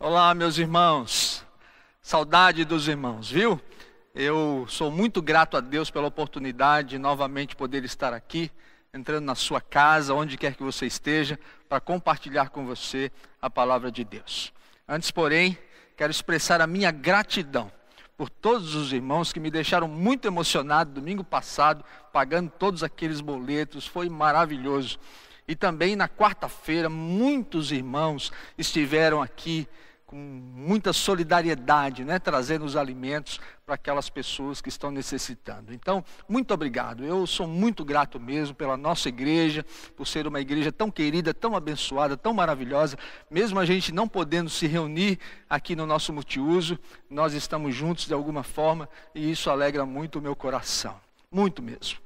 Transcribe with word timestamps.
Olá, 0.00 0.32
meus 0.32 0.58
irmãos. 0.58 1.44
Saudade 2.00 2.64
dos 2.64 2.86
irmãos, 2.86 3.32
viu? 3.32 3.60
Eu 4.14 4.64
sou 4.68 4.92
muito 4.92 5.20
grato 5.20 5.56
a 5.56 5.60
Deus 5.60 5.90
pela 5.90 6.06
oportunidade 6.06 6.90
de 6.90 6.98
novamente 6.98 7.56
poder 7.56 7.84
estar 7.84 8.12
aqui, 8.12 8.48
entrando 8.94 9.24
na 9.24 9.34
sua 9.34 9.60
casa, 9.60 10.14
onde 10.14 10.38
quer 10.38 10.54
que 10.54 10.62
você 10.62 10.86
esteja, 10.86 11.36
para 11.68 11.80
compartilhar 11.80 12.50
com 12.50 12.64
você 12.64 13.10
a 13.42 13.50
palavra 13.50 13.90
de 13.90 14.04
Deus. 14.04 14.52
Antes, 14.86 15.10
porém, 15.10 15.58
quero 15.96 16.12
expressar 16.12 16.60
a 16.60 16.66
minha 16.68 16.92
gratidão 16.92 17.68
por 18.16 18.30
todos 18.30 18.76
os 18.76 18.92
irmãos 18.92 19.32
que 19.32 19.40
me 19.40 19.50
deixaram 19.50 19.88
muito 19.88 20.28
emocionado 20.28 20.92
domingo 20.92 21.24
passado, 21.24 21.84
pagando 22.12 22.52
todos 22.56 22.84
aqueles 22.84 23.20
boletos, 23.20 23.84
foi 23.84 24.08
maravilhoso. 24.08 24.96
E 25.48 25.56
também 25.56 25.96
na 25.96 26.08
quarta-feira, 26.08 26.88
muitos 26.88 27.72
irmãos 27.72 28.30
estiveram 28.56 29.20
aqui 29.20 29.66
com 30.08 30.16
muita 30.16 30.90
solidariedade, 30.90 32.02
né, 32.02 32.18
trazendo 32.18 32.64
os 32.64 32.76
alimentos 32.76 33.38
para 33.66 33.74
aquelas 33.74 34.08
pessoas 34.08 34.58
que 34.58 34.70
estão 34.70 34.90
necessitando. 34.90 35.74
Então, 35.74 36.02
muito 36.26 36.54
obrigado. 36.54 37.04
Eu 37.04 37.26
sou 37.26 37.46
muito 37.46 37.84
grato 37.84 38.18
mesmo 38.18 38.54
pela 38.54 38.74
nossa 38.74 39.10
igreja, 39.10 39.66
por 39.94 40.06
ser 40.06 40.26
uma 40.26 40.40
igreja 40.40 40.72
tão 40.72 40.90
querida, 40.90 41.34
tão 41.34 41.54
abençoada, 41.54 42.16
tão 42.16 42.32
maravilhosa. 42.32 42.96
Mesmo 43.30 43.60
a 43.60 43.66
gente 43.66 43.92
não 43.92 44.08
podendo 44.08 44.48
se 44.48 44.66
reunir 44.66 45.18
aqui 45.48 45.76
no 45.76 45.84
nosso 45.84 46.10
multiuso, 46.10 46.78
nós 47.10 47.34
estamos 47.34 47.74
juntos 47.74 48.06
de 48.06 48.14
alguma 48.14 48.42
forma 48.42 48.88
e 49.14 49.30
isso 49.30 49.50
alegra 49.50 49.84
muito 49.84 50.20
o 50.20 50.22
meu 50.22 50.34
coração. 50.34 50.98
Muito 51.30 51.62
mesmo. 51.62 51.98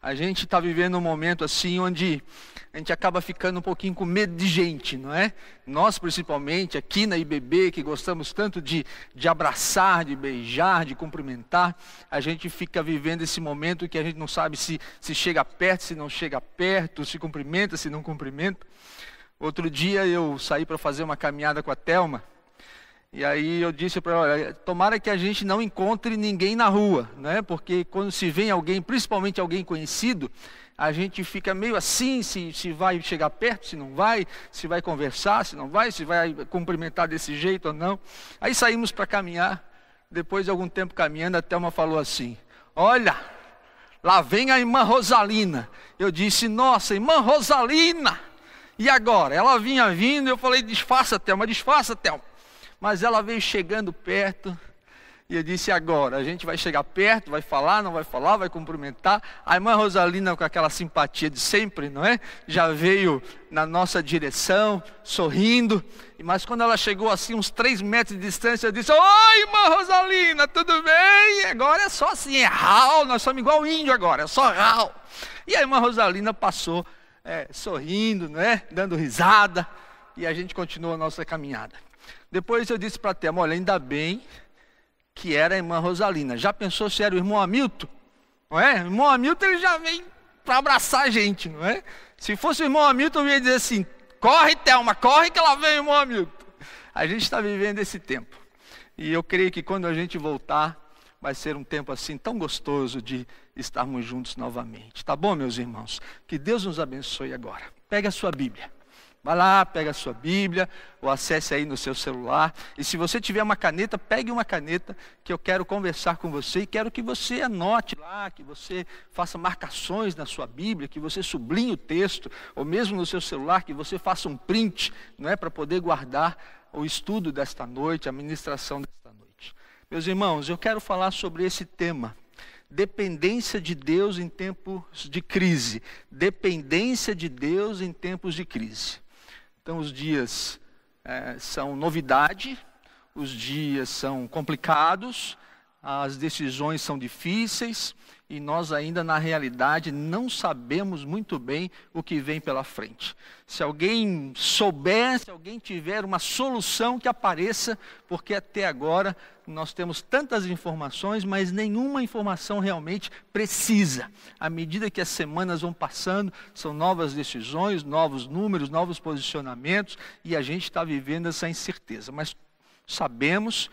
A 0.00 0.14
gente 0.14 0.44
está 0.44 0.60
vivendo 0.60 0.96
um 0.96 1.00
momento 1.00 1.44
assim 1.44 1.80
onde 1.80 2.22
a 2.72 2.78
gente 2.78 2.92
acaba 2.92 3.20
ficando 3.20 3.58
um 3.58 3.62
pouquinho 3.62 3.94
com 3.94 4.04
medo 4.04 4.36
de 4.36 4.46
gente, 4.46 4.96
não 4.96 5.12
é? 5.12 5.32
Nós, 5.66 5.98
principalmente, 5.98 6.76
aqui 6.76 7.06
na 7.06 7.16
IBB, 7.16 7.70
que 7.70 7.82
gostamos 7.82 8.32
tanto 8.32 8.60
de, 8.60 8.84
de 9.14 9.28
abraçar, 9.28 10.04
de 10.04 10.14
beijar, 10.14 10.84
de 10.84 10.94
cumprimentar, 10.94 11.74
a 12.10 12.20
gente 12.20 12.48
fica 12.50 12.82
vivendo 12.82 13.22
esse 13.22 13.40
momento 13.40 13.88
que 13.88 13.98
a 13.98 14.02
gente 14.02 14.18
não 14.18 14.28
sabe 14.28 14.56
se, 14.56 14.78
se 15.00 15.14
chega 15.14 15.44
perto, 15.44 15.84
se 15.84 15.94
não 15.94 16.08
chega 16.08 16.40
perto, 16.40 17.04
se 17.04 17.18
cumprimenta, 17.18 17.76
se 17.76 17.88
não 17.88 18.02
cumprimenta. 18.02 18.66
Outro 19.40 19.70
dia 19.70 20.06
eu 20.06 20.38
saí 20.38 20.64
para 20.66 20.78
fazer 20.78 21.02
uma 21.02 21.16
caminhada 21.16 21.62
com 21.62 21.70
a 21.70 21.76
Telma, 21.76 22.22
e 23.12 23.24
aí 23.24 23.62
eu 23.62 23.72
disse 23.72 24.00
para 24.00 24.12
ela, 24.12 24.52
tomara 24.52 25.00
que 25.00 25.08
a 25.08 25.16
gente 25.16 25.44
não 25.44 25.62
encontre 25.62 26.16
ninguém 26.16 26.54
na 26.54 26.68
rua, 26.68 27.08
né? 27.16 27.40
Porque 27.40 27.84
quando 27.84 28.12
se 28.12 28.30
vê 28.30 28.50
alguém, 28.50 28.82
principalmente 28.82 29.40
alguém 29.40 29.64
conhecido, 29.64 30.30
a 30.76 30.92
gente 30.92 31.24
fica 31.24 31.54
meio 31.54 31.74
assim, 31.74 32.22
se, 32.22 32.52
se 32.52 32.72
vai 32.72 33.00
chegar 33.00 33.30
perto, 33.30 33.66
se 33.66 33.76
não 33.76 33.94
vai, 33.94 34.26
se 34.50 34.66
vai 34.66 34.82
conversar, 34.82 35.46
se 35.46 35.56
não 35.56 35.70
vai, 35.70 35.90
se 35.90 36.04
vai 36.04 36.34
cumprimentar 36.50 37.08
desse 37.08 37.34
jeito 37.34 37.68
ou 37.68 37.72
não. 37.72 37.98
Aí 38.40 38.54
saímos 38.54 38.92
para 38.92 39.06
caminhar. 39.06 39.64
Depois 40.10 40.44
de 40.44 40.50
algum 40.50 40.68
tempo 40.68 40.94
caminhando, 40.94 41.36
a 41.36 41.42
Thelma 41.42 41.70
falou 41.70 41.98
assim: 41.98 42.36
Olha, 42.74 43.16
lá 44.02 44.20
vem 44.20 44.50
a 44.50 44.58
irmã 44.58 44.82
Rosalina. 44.82 45.68
Eu 45.98 46.10
disse: 46.10 46.46
Nossa, 46.46 46.94
irmã 46.94 47.20
Rosalina! 47.20 48.20
E 48.78 48.88
agora? 48.88 49.34
Ela 49.34 49.58
vinha 49.58 49.90
vindo, 49.90 50.28
eu 50.28 50.36
falei: 50.36 50.62
Disfarça, 50.62 51.18
Thelma, 51.18 51.46
disfarça, 51.46 51.96
Thelma. 51.96 52.22
Mas 52.80 53.02
ela 53.02 53.22
veio 53.22 53.40
chegando 53.40 53.92
perto. 53.92 54.56
E 55.28 55.34
eu 55.34 55.42
disse: 55.42 55.72
agora, 55.72 56.16
a 56.16 56.24
gente 56.24 56.46
vai 56.46 56.56
chegar 56.56 56.84
perto, 56.84 57.32
vai 57.32 57.42
falar, 57.42 57.82
não 57.82 57.92
vai 57.92 58.04
falar, 58.04 58.36
vai 58.36 58.48
cumprimentar. 58.48 59.20
A 59.44 59.54
irmã 59.56 59.74
Rosalina, 59.74 60.36
com 60.36 60.44
aquela 60.44 60.70
simpatia 60.70 61.28
de 61.28 61.40
sempre, 61.40 61.88
não 61.88 62.04
é? 62.04 62.20
Já 62.46 62.68
veio 62.68 63.20
na 63.50 63.66
nossa 63.66 64.00
direção, 64.00 64.80
sorrindo. 65.02 65.82
Mas 66.22 66.44
quando 66.46 66.62
ela 66.62 66.76
chegou 66.76 67.10
assim, 67.10 67.34
uns 67.34 67.50
três 67.50 67.82
metros 67.82 68.16
de 68.16 68.24
distância, 68.24 68.68
eu 68.68 68.72
disse: 68.72 68.92
Oi, 68.92 69.40
irmã 69.40 69.76
Rosalina, 69.76 70.46
tudo 70.46 70.80
bem? 70.82 71.46
Agora 71.50 71.82
é 71.82 71.88
só 71.88 72.10
assim, 72.10 72.36
é 72.36 72.46
rau, 72.46 73.04
nós 73.04 73.20
somos 73.20 73.40
igual 73.40 73.66
índio 73.66 73.92
agora, 73.92 74.22
é 74.22 74.26
só 74.28 74.52
rau. 74.52 74.94
E 75.44 75.56
a 75.56 75.60
irmã 75.60 75.80
Rosalina 75.80 76.32
passou 76.32 76.86
é, 77.24 77.48
sorrindo, 77.50 78.28
não 78.28 78.40
é? 78.40 78.62
Dando 78.70 78.94
risada. 78.94 79.66
E 80.16 80.24
a 80.24 80.32
gente 80.32 80.54
continua 80.54 80.94
a 80.94 80.96
nossa 80.96 81.24
caminhada. 81.24 81.85
Depois 82.30 82.68
eu 82.68 82.78
disse 82.78 82.98
para 82.98 83.12
a 83.12 83.14
Thelma, 83.14 83.42
olha, 83.42 83.54
ainda 83.54 83.78
bem 83.78 84.22
que 85.14 85.34
era 85.34 85.54
a 85.54 85.58
irmã 85.58 85.78
Rosalina. 85.78 86.36
Já 86.36 86.52
pensou 86.52 86.90
se 86.90 87.02
era 87.02 87.14
o 87.14 87.18
irmão 87.18 87.40
Hamilton? 87.40 87.88
Não 88.50 88.60
é? 88.60 88.74
O 88.74 88.86
irmão 88.86 89.08
Hamilton 89.08 89.46
ele 89.46 89.58
já 89.58 89.78
vem 89.78 90.04
para 90.44 90.58
abraçar 90.58 91.02
a 91.02 91.10
gente, 91.10 91.48
não 91.48 91.64
é? 91.64 91.82
Se 92.16 92.36
fosse 92.36 92.62
o 92.62 92.66
irmão 92.66 92.82
Hamilton, 92.82 93.20
eu 93.20 93.28
ia 93.28 93.40
dizer 93.40 93.54
assim, 93.54 93.86
corre 94.20 94.54
Thelma, 94.56 94.94
corre 94.94 95.30
que 95.30 95.38
ela 95.38 95.54
vem, 95.56 95.76
irmão 95.76 95.94
Hamilton. 95.94 96.46
A 96.94 97.06
gente 97.06 97.22
está 97.22 97.40
vivendo 97.40 97.78
esse 97.78 97.98
tempo. 97.98 98.36
E 98.96 99.12
eu 99.12 99.22
creio 99.22 99.50
que 99.50 99.62
quando 99.62 99.86
a 99.86 99.94
gente 99.94 100.16
voltar, 100.16 100.78
vai 101.20 101.34
ser 101.34 101.56
um 101.56 101.64
tempo 101.64 101.92
assim 101.92 102.16
tão 102.16 102.38
gostoso 102.38 103.02
de 103.02 103.26
estarmos 103.54 104.04
juntos 104.04 104.36
novamente. 104.36 105.04
Tá 105.04 105.16
bom, 105.16 105.34
meus 105.34 105.58
irmãos? 105.58 106.00
Que 106.26 106.38
Deus 106.38 106.64
nos 106.64 106.78
abençoe 106.78 107.32
agora. 107.32 107.64
Pega 107.88 108.08
a 108.08 108.12
sua 108.12 108.30
Bíblia. 108.30 108.70
Vai 109.26 109.34
lá, 109.34 109.66
pega 109.66 109.90
a 109.90 109.92
sua 109.92 110.12
Bíblia, 110.12 110.68
ou 111.02 111.10
acesse 111.10 111.52
aí 111.52 111.64
no 111.64 111.76
seu 111.76 111.96
celular. 111.96 112.54
E 112.78 112.84
se 112.84 112.96
você 112.96 113.20
tiver 113.20 113.42
uma 113.42 113.56
caneta, 113.56 113.98
pegue 113.98 114.30
uma 114.30 114.44
caneta, 114.44 114.96
que 115.24 115.32
eu 115.32 115.38
quero 115.38 115.64
conversar 115.64 116.18
com 116.18 116.30
você 116.30 116.60
e 116.60 116.66
quero 116.66 116.92
que 116.92 117.02
você 117.02 117.42
anote 117.42 117.96
lá, 117.96 118.30
que 118.30 118.44
você 118.44 118.86
faça 119.10 119.36
marcações 119.36 120.14
na 120.14 120.26
sua 120.26 120.46
Bíblia, 120.46 120.86
que 120.86 121.00
você 121.00 121.24
sublinhe 121.24 121.72
o 121.72 121.76
texto, 121.76 122.30
ou 122.54 122.64
mesmo 122.64 122.96
no 122.96 123.04
seu 123.04 123.20
celular, 123.20 123.64
que 123.64 123.74
você 123.74 123.98
faça 123.98 124.28
um 124.28 124.36
print, 124.36 124.92
não 125.18 125.28
é, 125.28 125.34
para 125.34 125.50
poder 125.50 125.80
guardar 125.80 126.38
o 126.72 126.84
estudo 126.84 127.32
desta 127.32 127.66
noite, 127.66 128.08
a 128.08 128.12
ministração 128.12 128.80
desta 128.80 129.12
noite. 129.12 129.56
Meus 129.90 130.06
irmãos, 130.06 130.48
eu 130.48 130.56
quero 130.56 130.80
falar 130.80 131.10
sobre 131.10 131.44
esse 131.44 131.64
tema 131.64 132.16
dependência 132.70 133.60
de 133.60 133.74
Deus 133.74 134.20
em 134.20 134.28
tempos 134.28 135.08
de 135.10 135.20
crise. 135.20 135.82
Dependência 136.08 137.12
de 137.12 137.28
Deus 137.28 137.80
em 137.80 137.92
tempos 137.92 138.32
de 138.32 138.44
crise. 138.44 139.04
Então, 139.66 139.78
os 139.78 139.92
dias 139.92 140.60
é, 141.04 141.40
são 141.40 141.74
novidade, 141.74 142.56
os 143.12 143.30
dias 143.30 143.88
são 143.88 144.28
complicados, 144.28 145.36
as 145.82 146.16
decisões 146.16 146.80
são 146.80 146.96
difíceis 146.96 147.92
e 148.28 148.40
nós 148.40 148.72
ainda 148.72 149.04
na 149.04 149.18
realidade 149.18 149.92
não 149.92 150.28
sabemos 150.28 151.04
muito 151.04 151.38
bem 151.38 151.70
o 151.94 152.02
que 152.02 152.18
vem 152.18 152.40
pela 152.40 152.64
frente. 152.64 153.14
Se 153.46 153.62
alguém 153.62 154.32
souber, 154.34 155.20
se 155.20 155.30
alguém 155.30 155.60
tiver 155.60 156.04
uma 156.04 156.18
solução 156.18 156.98
que 156.98 157.06
apareça, 157.06 157.78
porque 158.08 158.34
até 158.34 158.66
agora 158.66 159.16
nós 159.46 159.72
temos 159.72 160.02
tantas 160.02 160.44
informações, 160.44 161.24
mas 161.24 161.52
nenhuma 161.52 162.02
informação 162.02 162.58
realmente 162.58 163.12
precisa. 163.32 164.10
À 164.40 164.50
medida 164.50 164.90
que 164.90 165.00
as 165.00 165.08
semanas 165.08 165.60
vão 165.60 165.72
passando, 165.72 166.32
são 166.52 166.74
novas 166.74 167.14
decisões, 167.14 167.84
novos 167.84 168.26
números, 168.26 168.68
novos 168.68 168.98
posicionamentos 168.98 169.96
e 170.24 170.34
a 170.34 170.42
gente 170.42 170.64
está 170.64 170.82
vivendo 170.82 171.28
essa 171.28 171.48
incerteza. 171.48 172.10
Mas 172.10 172.34
sabemos 172.88 173.70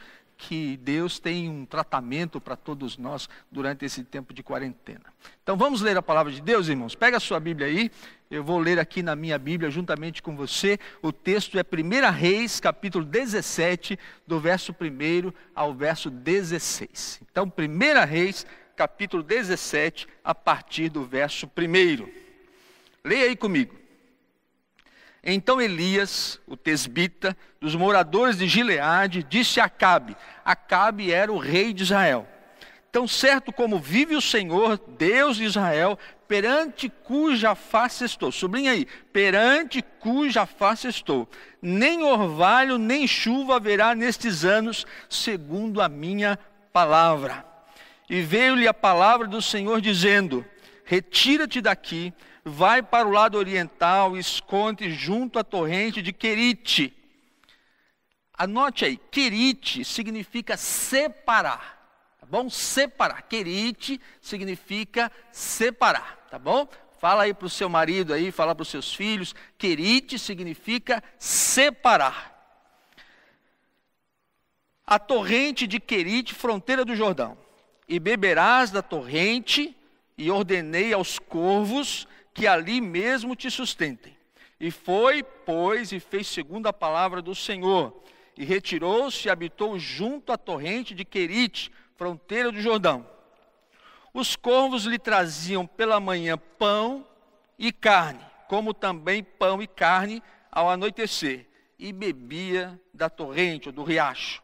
que 0.48 0.78
Deus 0.78 1.20
tem 1.20 1.50
um 1.50 1.66
tratamento 1.66 2.40
para 2.42 2.58
todos 2.58 2.98
nós 2.98 3.30
durante 3.50 3.86
esse 3.86 4.04
tempo 4.04 4.34
de 4.34 4.44
quarentena. 4.44 5.06
Então 5.42 5.56
vamos 5.56 5.82
ler 5.82 5.98
a 5.98 6.02
palavra 6.02 6.32
de 6.32 6.42
Deus, 6.42 6.68
irmãos. 6.68 6.96
Pega 6.96 7.18
a 7.18 7.20
sua 7.20 7.40
Bíblia 7.40 7.68
aí. 7.68 7.90
Eu 8.30 8.44
vou 8.44 8.60
ler 8.60 8.78
aqui 8.78 9.02
na 9.02 9.16
minha 9.16 9.38
Bíblia 9.38 9.72
juntamente 9.72 10.22
com 10.22 10.36
você. 10.36 10.78
O 11.02 11.14
texto 11.14 11.58
é 11.58 11.62
1 11.62 12.12
Reis, 12.12 12.60
capítulo 12.60 13.06
17, 13.06 13.98
do 14.28 14.40
verso 14.40 14.74
1 14.74 15.32
ao 15.56 15.74
verso 15.74 16.10
16. 16.10 17.22
Então, 17.32 17.46
1 17.46 18.06
Reis, 18.06 18.46
capítulo 18.76 19.24
17, 19.24 20.08
a 20.24 20.36
partir 20.36 20.90
do 20.90 21.06
verso 21.06 21.46
1. 21.46 22.10
Leia 23.06 23.26
aí 23.26 23.36
comigo. 23.36 23.83
Então 25.24 25.62
Elias, 25.62 26.40
o 26.46 26.58
tesbita, 26.58 27.38
dos 27.62 27.76
moradores 27.76 28.38
de 28.38 28.48
Gileade, 28.48 29.24
disse 29.24 29.60
a 29.62 29.66
Acabe: 29.66 30.18
Acabe 30.44 31.12
era 31.12 31.32
o 31.32 31.38
rei 31.38 31.72
de 31.72 31.84
Israel. 31.84 32.28
Tão 32.92 33.08
certo 33.08 33.52
como 33.52 33.80
vive 33.80 34.16
o 34.16 34.22
Senhor, 34.22 34.80
Deus 34.98 35.38
de 35.38 35.46
Israel, 35.46 35.98
perante 36.28 36.90
cuja 36.90 37.56
face 37.56 38.04
estou. 38.04 38.32
Sublinha 38.32 38.72
aí, 38.72 38.86
perante 39.12 39.82
cuja 40.00 40.46
face 40.46 40.88
estou. 40.88 41.28
Nem 41.62 42.04
orvalho, 42.04 42.78
nem 42.78 43.08
chuva 43.08 43.56
haverá 43.56 43.96
nestes 43.96 44.44
anos, 44.44 44.86
segundo 45.10 45.82
a 45.82 45.90
minha 45.90 46.38
palavra. 46.72 47.46
E 48.10 48.22
veio-lhe 48.22 48.68
a 48.68 48.74
palavra 48.74 49.26
do 49.26 49.42
Senhor 49.42 49.80
dizendo: 49.80 50.46
Retira-te 50.84 51.62
daqui, 51.62 52.14
vai 52.44 52.82
para 52.84 53.08
o 53.08 53.12
lado 53.12 53.38
oriental 53.38 54.18
esconde 54.18 54.92
junto 54.92 55.40
à 55.40 55.44
torrente 55.44 56.02
de 56.02 56.12
Querite. 56.12 56.94
Anote 58.38 58.86
aí, 58.86 58.98
Querite 58.98 59.86
significa 59.86 60.58
separar, 60.58 62.16
tá 62.20 62.26
bom? 62.26 62.50
Separar. 62.50 63.22
Querite 63.24 64.02
significa 64.22 65.12
separar, 65.32 66.28
tá 66.30 66.38
bom? 66.38 66.68
Fala 67.00 67.24
aí 67.24 67.34
para 67.34 67.46
o 67.46 67.50
seu 67.50 67.70
marido 67.70 68.14
aí, 68.14 68.32
fala 68.32 68.56
para 68.56 68.64
os 68.64 68.70
seus 68.70 68.94
filhos. 68.94 69.36
Querite 69.58 70.18
significa 70.18 71.04
separar. 71.18 72.32
a 74.86 75.00
torrente 75.00 75.66
de 75.66 75.80
Querite, 75.80 76.34
fronteira 76.34 76.84
do 76.84 76.96
Jordão, 76.96 77.38
e 77.88 78.00
beberás 78.00 78.70
da 78.70 78.82
torrente, 78.82 79.76
e 80.18 80.30
ordenei 80.30 80.94
aos 80.94 81.18
corvos 81.18 82.08
que 82.34 82.48
ali 82.48 82.82
mesmo 82.82 83.36
te 83.36 83.50
sustentem. 83.52 84.18
E 84.60 84.72
foi, 84.72 85.24
pois, 85.24 85.92
e 85.92 86.00
fez 86.00 86.28
segundo 86.28 86.68
a 86.68 86.74
palavra 86.74 87.22
do 87.22 87.36
Senhor, 87.36 88.02
e 88.38 88.44
retirou-se 88.44 89.28
e 89.28 89.32
habitou 89.32 89.78
junto 89.78 90.32
à 90.32 90.38
torrente 90.38 90.96
de 90.96 91.06
Querite, 91.06 91.72
fronteira 91.96 92.52
do 92.52 92.62
Jordão. 92.62 93.08
Os 94.14 94.36
corvos 94.36 94.86
lhe 94.86 95.00
traziam 95.00 95.66
pela 95.66 96.00
manhã 96.00 96.38
pão 96.38 97.06
e 97.58 97.72
carne, 97.72 98.24
como 98.48 98.74
também 98.74 99.24
pão 99.24 99.62
e 99.62 99.68
carne 99.68 100.22
ao 100.52 100.70
anoitecer, 100.70 101.48
e 101.78 101.92
bebia 101.92 102.80
da 102.94 103.10
torrente 103.10 103.70
ou 103.70 103.74
do 103.74 103.84
riacho. 103.84 104.42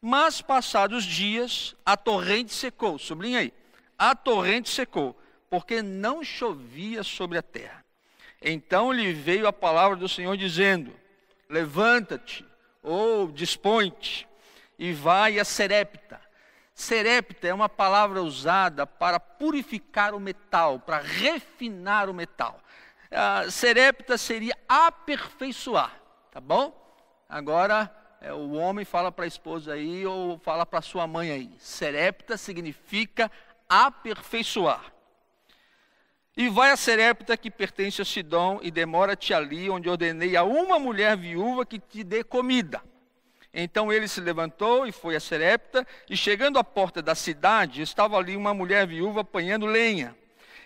Mas 0.00 0.42
passados 0.42 1.04
dias, 1.04 1.74
a 1.84 1.96
torrente 1.96 2.52
secou, 2.52 2.98
sublinha 2.98 3.38
aí, 3.38 3.52
a 3.98 4.14
torrente 4.14 4.68
secou, 4.68 5.16
porque 5.54 5.80
não 5.80 6.24
chovia 6.24 7.04
sobre 7.04 7.38
a 7.38 7.42
terra. 7.42 7.84
Então 8.42 8.90
lhe 8.90 9.12
veio 9.12 9.46
a 9.46 9.52
palavra 9.52 9.96
do 9.96 10.08
Senhor 10.08 10.36
dizendo: 10.36 10.92
Levanta-te, 11.48 12.44
ou 12.82 13.28
dispõe-te, 13.28 14.26
e 14.76 14.92
vai 14.92 15.38
a 15.38 15.44
Serepta. 15.44 16.20
Serepta 16.74 17.46
é 17.46 17.54
uma 17.54 17.68
palavra 17.68 18.20
usada 18.20 18.84
para 18.84 19.20
purificar 19.20 20.12
o 20.12 20.18
metal, 20.18 20.80
para 20.80 20.98
refinar 20.98 22.10
o 22.10 22.14
metal. 22.14 22.60
Uh, 23.12 23.48
serepta 23.48 24.18
seria 24.18 24.58
aperfeiçoar, 24.68 25.92
tá 26.32 26.40
bom? 26.40 26.74
Agora 27.28 27.94
é, 28.20 28.32
o 28.32 28.54
homem 28.54 28.84
fala 28.84 29.12
para 29.12 29.24
a 29.24 29.28
esposa 29.28 29.74
aí 29.74 30.04
ou 30.04 30.36
fala 30.40 30.66
para 30.66 30.82
sua 30.82 31.06
mãe 31.06 31.30
aí. 31.30 31.54
Serepta 31.60 32.36
significa 32.36 33.30
aperfeiçoar. 33.68 34.93
E 36.36 36.48
vai 36.48 36.72
a 36.72 36.76
Serepta 36.76 37.36
que 37.36 37.50
pertence 37.50 38.02
a 38.02 38.04
Sidom 38.04 38.58
e 38.60 38.70
demora-te 38.70 39.32
ali, 39.32 39.70
onde 39.70 39.88
ordenei 39.88 40.36
a 40.36 40.42
uma 40.42 40.78
mulher 40.78 41.16
viúva 41.16 41.64
que 41.64 41.78
te 41.78 42.02
dê 42.02 42.24
comida. 42.24 42.82
Então 43.52 43.92
ele 43.92 44.08
se 44.08 44.20
levantou 44.20 44.84
e 44.84 44.90
foi 44.90 45.14
a 45.14 45.20
Serepta, 45.20 45.86
e 46.10 46.16
chegando 46.16 46.58
à 46.58 46.64
porta 46.64 47.00
da 47.00 47.14
cidade, 47.14 47.82
estava 47.82 48.16
ali 48.16 48.36
uma 48.36 48.52
mulher 48.52 48.84
viúva 48.84 49.20
apanhando 49.20 49.64
lenha. 49.64 50.16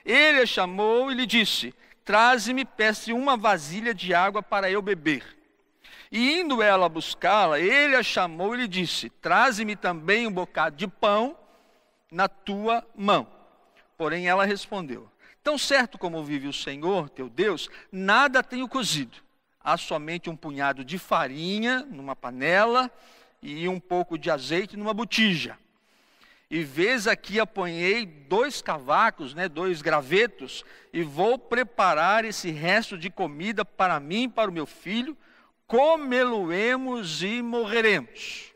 Ele 0.06 0.40
a 0.40 0.46
chamou 0.46 1.12
e 1.12 1.14
lhe 1.14 1.26
disse: 1.26 1.74
Traze-me, 2.02 2.64
peça 2.64 3.12
uma 3.12 3.36
vasilha 3.36 3.92
de 3.92 4.14
água 4.14 4.42
para 4.42 4.70
eu 4.70 4.80
beber. 4.80 5.36
E 6.10 6.40
indo 6.40 6.62
ela 6.62 6.88
buscá-la, 6.88 7.60
ele 7.60 7.94
a 7.94 8.02
chamou 8.02 8.54
e 8.54 8.58
lhe 8.62 8.68
disse: 8.68 9.10
Traze-me 9.10 9.76
também 9.76 10.26
um 10.26 10.32
bocado 10.32 10.76
de 10.76 10.88
pão 10.88 11.36
na 12.10 12.26
tua 12.26 12.82
mão. 12.96 13.26
Porém 13.98 14.26
ela 14.26 14.46
respondeu: 14.46 15.10
Tão 15.48 15.56
certo 15.56 15.96
como 15.96 16.22
vive 16.22 16.46
o 16.46 16.52
Senhor, 16.52 17.08
teu 17.08 17.26
Deus, 17.26 17.70
nada 17.90 18.42
tenho 18.42 18.68
cozido 18.68 19.16
há 19.64 19.78
somente 19.78 20.28
um 20.28 20.36
punhado 20.36 20.84
de 20.84 20.98
farinha 20.98 21.86
numa 21.90 22.14
panela 22.14 22.90
e 23.40 23.66
um 23.66 23.80
pouco 23.80 24.18
de 24.18 24.30
azeite 24.30 24.76
numa 24.76 24.92
botija. 24.92 25.58
E 26.50 26.62
vês 26.62 27.06
aqui 27.06 27.40
apanhei 27.40 28.04
dois 28.04 28.60
cavacos, 28.60 29.32
né, 29.32 29.48
dois 29.48 29.80
gravetos, 29.80 30.66
e 30.92 31.02
vou 31.02 31.38
preparar 31.38 32.26
esse 32.26 32.50
resto 32.50 32.98
de 32.98 33.08
comida 33.08 33.64
para 33.64 33.98
mim 33.98 34.24
e 34.24 34.28
para 34.28 34.50
o 34.50 34.52
meu 34.52 34.66
filho, 34.66 35.16
comê-lo-emos 35.66 37.22
e 37.22 37.40
morreremos. 37.40 38.52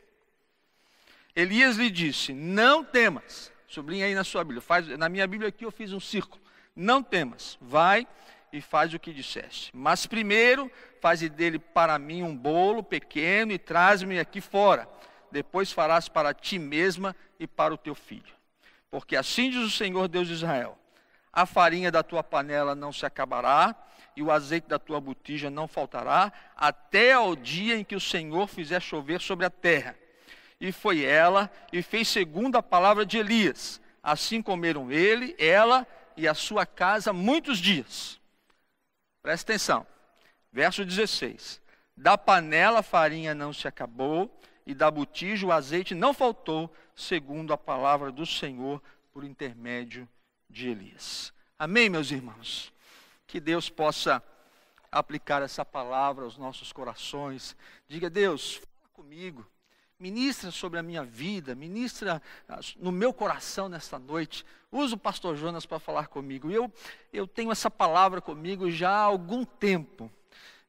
Elias 1.35 1.75
lhe 1.75 1.89
disse: 1.89 2.33
Não 2.33 2.83
temas. 2.83 3.51
Sublinha 3.67 4.05
aí 4.05 4.13
na 4.13 4.23
sua 4.23 4.43
Bíblia. 4.43 4.61
Faz, 4.61 4.87
na 4.87 5.09
minha 5.09 5.25
Bíblia 5.25 5.49
aqui 5.49 5.65
eu 5.65 5.71
fiz 5.71 5.91
um 5.91 5.99
círculo. 5.99 6.42
Não 6.75 7.03
temas. 7.03 7.57
Vai 7.61 8.07
e 8.51 8.61
faz 8.61 8.93
o 8.93 8.99
que 8.99 9.13
disseste. 9.13 9.71
Mas 9.73 10.05
primeiro, 10.05 10.71
faze 11.01 11.27
dele 11.27 11.57
para 11.59 11.97
mim 11.97 12.23
um 12.23 12.35
bolo 12.35 12.83
pequeno 12.83 13.51
e 13.51 13.57
traz-me 13.57 14.19
aqui 14.19 14.39
fora. 14.39 14.87
Depois 15.31 15.71
farás 15.71 16.07
para 16.07 16.33
ti 16.33 16.59
mesma 16.59 17.15
e 17.39 17.47
para 17.47 17.73
o 17.73 17.77
teu 17.77 17.95
filho. 17.95 18.33
Porque 18.91 19.15
assim 19.15 19.49
diz 19.49 19.61
o 19.61 19.71
Senhor 19.71 20.07
Deus 20.07 20.27
de 20.27 20.33
Israel: 20.33 20.77
a 21.31 21.47
farinha 21.47 21.91
da 21.91 22.03
tua 22.03 22.23
panela 22.23 22.75
não 22.75 22.93
se 22.93 23.07
acabará, 23.07 23.75
e 24.15 24.21
o 24.21 24.29
azeite 24.29 24.67
da 24.67 24.77
tua 24.77 25.01
botija 25.01 25.49
não 25.49 25.67
faltará, 25.67 26.31
até 26.55 27.13
ao 27.13 27.35
dia 27.35 27.75
em 27.75 27.83
que 27.83 27.95
o 27.95 27.99
Senhor 27.99 28.47
fizer 28.47 28.79
chover 28.79 29.19
sobre 29.19 29.43
a 29.43 29.49
terra. 29.49 29.97
E 30.61 30.71
foi 30.71 31.03
ela, 31.03 31.49
e 31.71 31.81
fez 31.81 32.07
segundo 32.07 32.55
a 32.55 32.61
palavra 32.61 33.03
de 33.03 33.17
Elias. 33.17 33.81
Assim 34.03 34.43
comeram 34.43 34.91
ele, 34.91 35.35
ela 35.39 35.87
e 36.15 36.27
a 36.27 36.33
sua 36.33 36.65
casa 36.65 37.11
muitos 37.13 37.57
dias. 37.57 38.19
Presta 39.21 39.51
atenção. 39.51 39.87
Verso 40.51 40.85
16. 40.85 41.61
Da 41.95 42.17
panela 42.17 42.79
a 42.79 42.83
farinha 42.83 43.33
não 43.33 43.53
se 43.53 43.67
acabou, 43.67 44.29
e 44.65 44.73
da 44.73 44.89
botija 44.89 45.45
o 45.45 45.51
azeite 45.51 45.93
não 45.93 46.13
faltou, 46.13 46.73
segundo 46.95 47.53
a 47.53 47.57
palavra 47.57 48.11
do 48.11 48.25
Senhor, 48.25 48.81
por 49.11 49.23
intermédio 49.23 50.07
de 50.49 50.69
Elias. 50.69 51.33
Amém, 51.57 51.89
meus 51.89 52.11
irmãos? 52.11 52.73
Que 53.27 53.39
Deus 53.39 53.69
possa 53.69 54.23
aplicar 54.91 55.41
essa 55.41 55.65
palavra 55.65 56.23
aos 56.23 56.37
nossos 56.37 56.71
corações. 56.71 57.55
Diga, 57.87 58.09
Deus, 58.09 58.55
fala 58.55 58.89
comigo 58.93 59.45
ministra 59.99 60.51
sobre 60.51 60.79
a 60.79 60.83
minha 60.83 61.03
vida, 61.03 61.55
ministra 61.55 62.21
ah, 62.47 62.59
no 62.77 62.91
meu 62.91 63.13
coração 63.13 63.69
nesta 63.69 63.97
noite. 63.97 64.45
Usa 64.71 64.95
o 64.95 64.97
pastor 64.97 65.35
Jonas 65.35 65.65
para 65.65 65.79
falar 65.79 66.07
comigo. 66.07 66.51
Eu, 66.51 66.71
eu 67.11 67.27
tenho 67.27 67.51
essa 67.51 67.69
palavra 67.69 68.21
comigo 68.21 68.69
já 68.69 68.89
há 68.89 69.03
algum 69.03 69.45
tempo. 69.45 70.11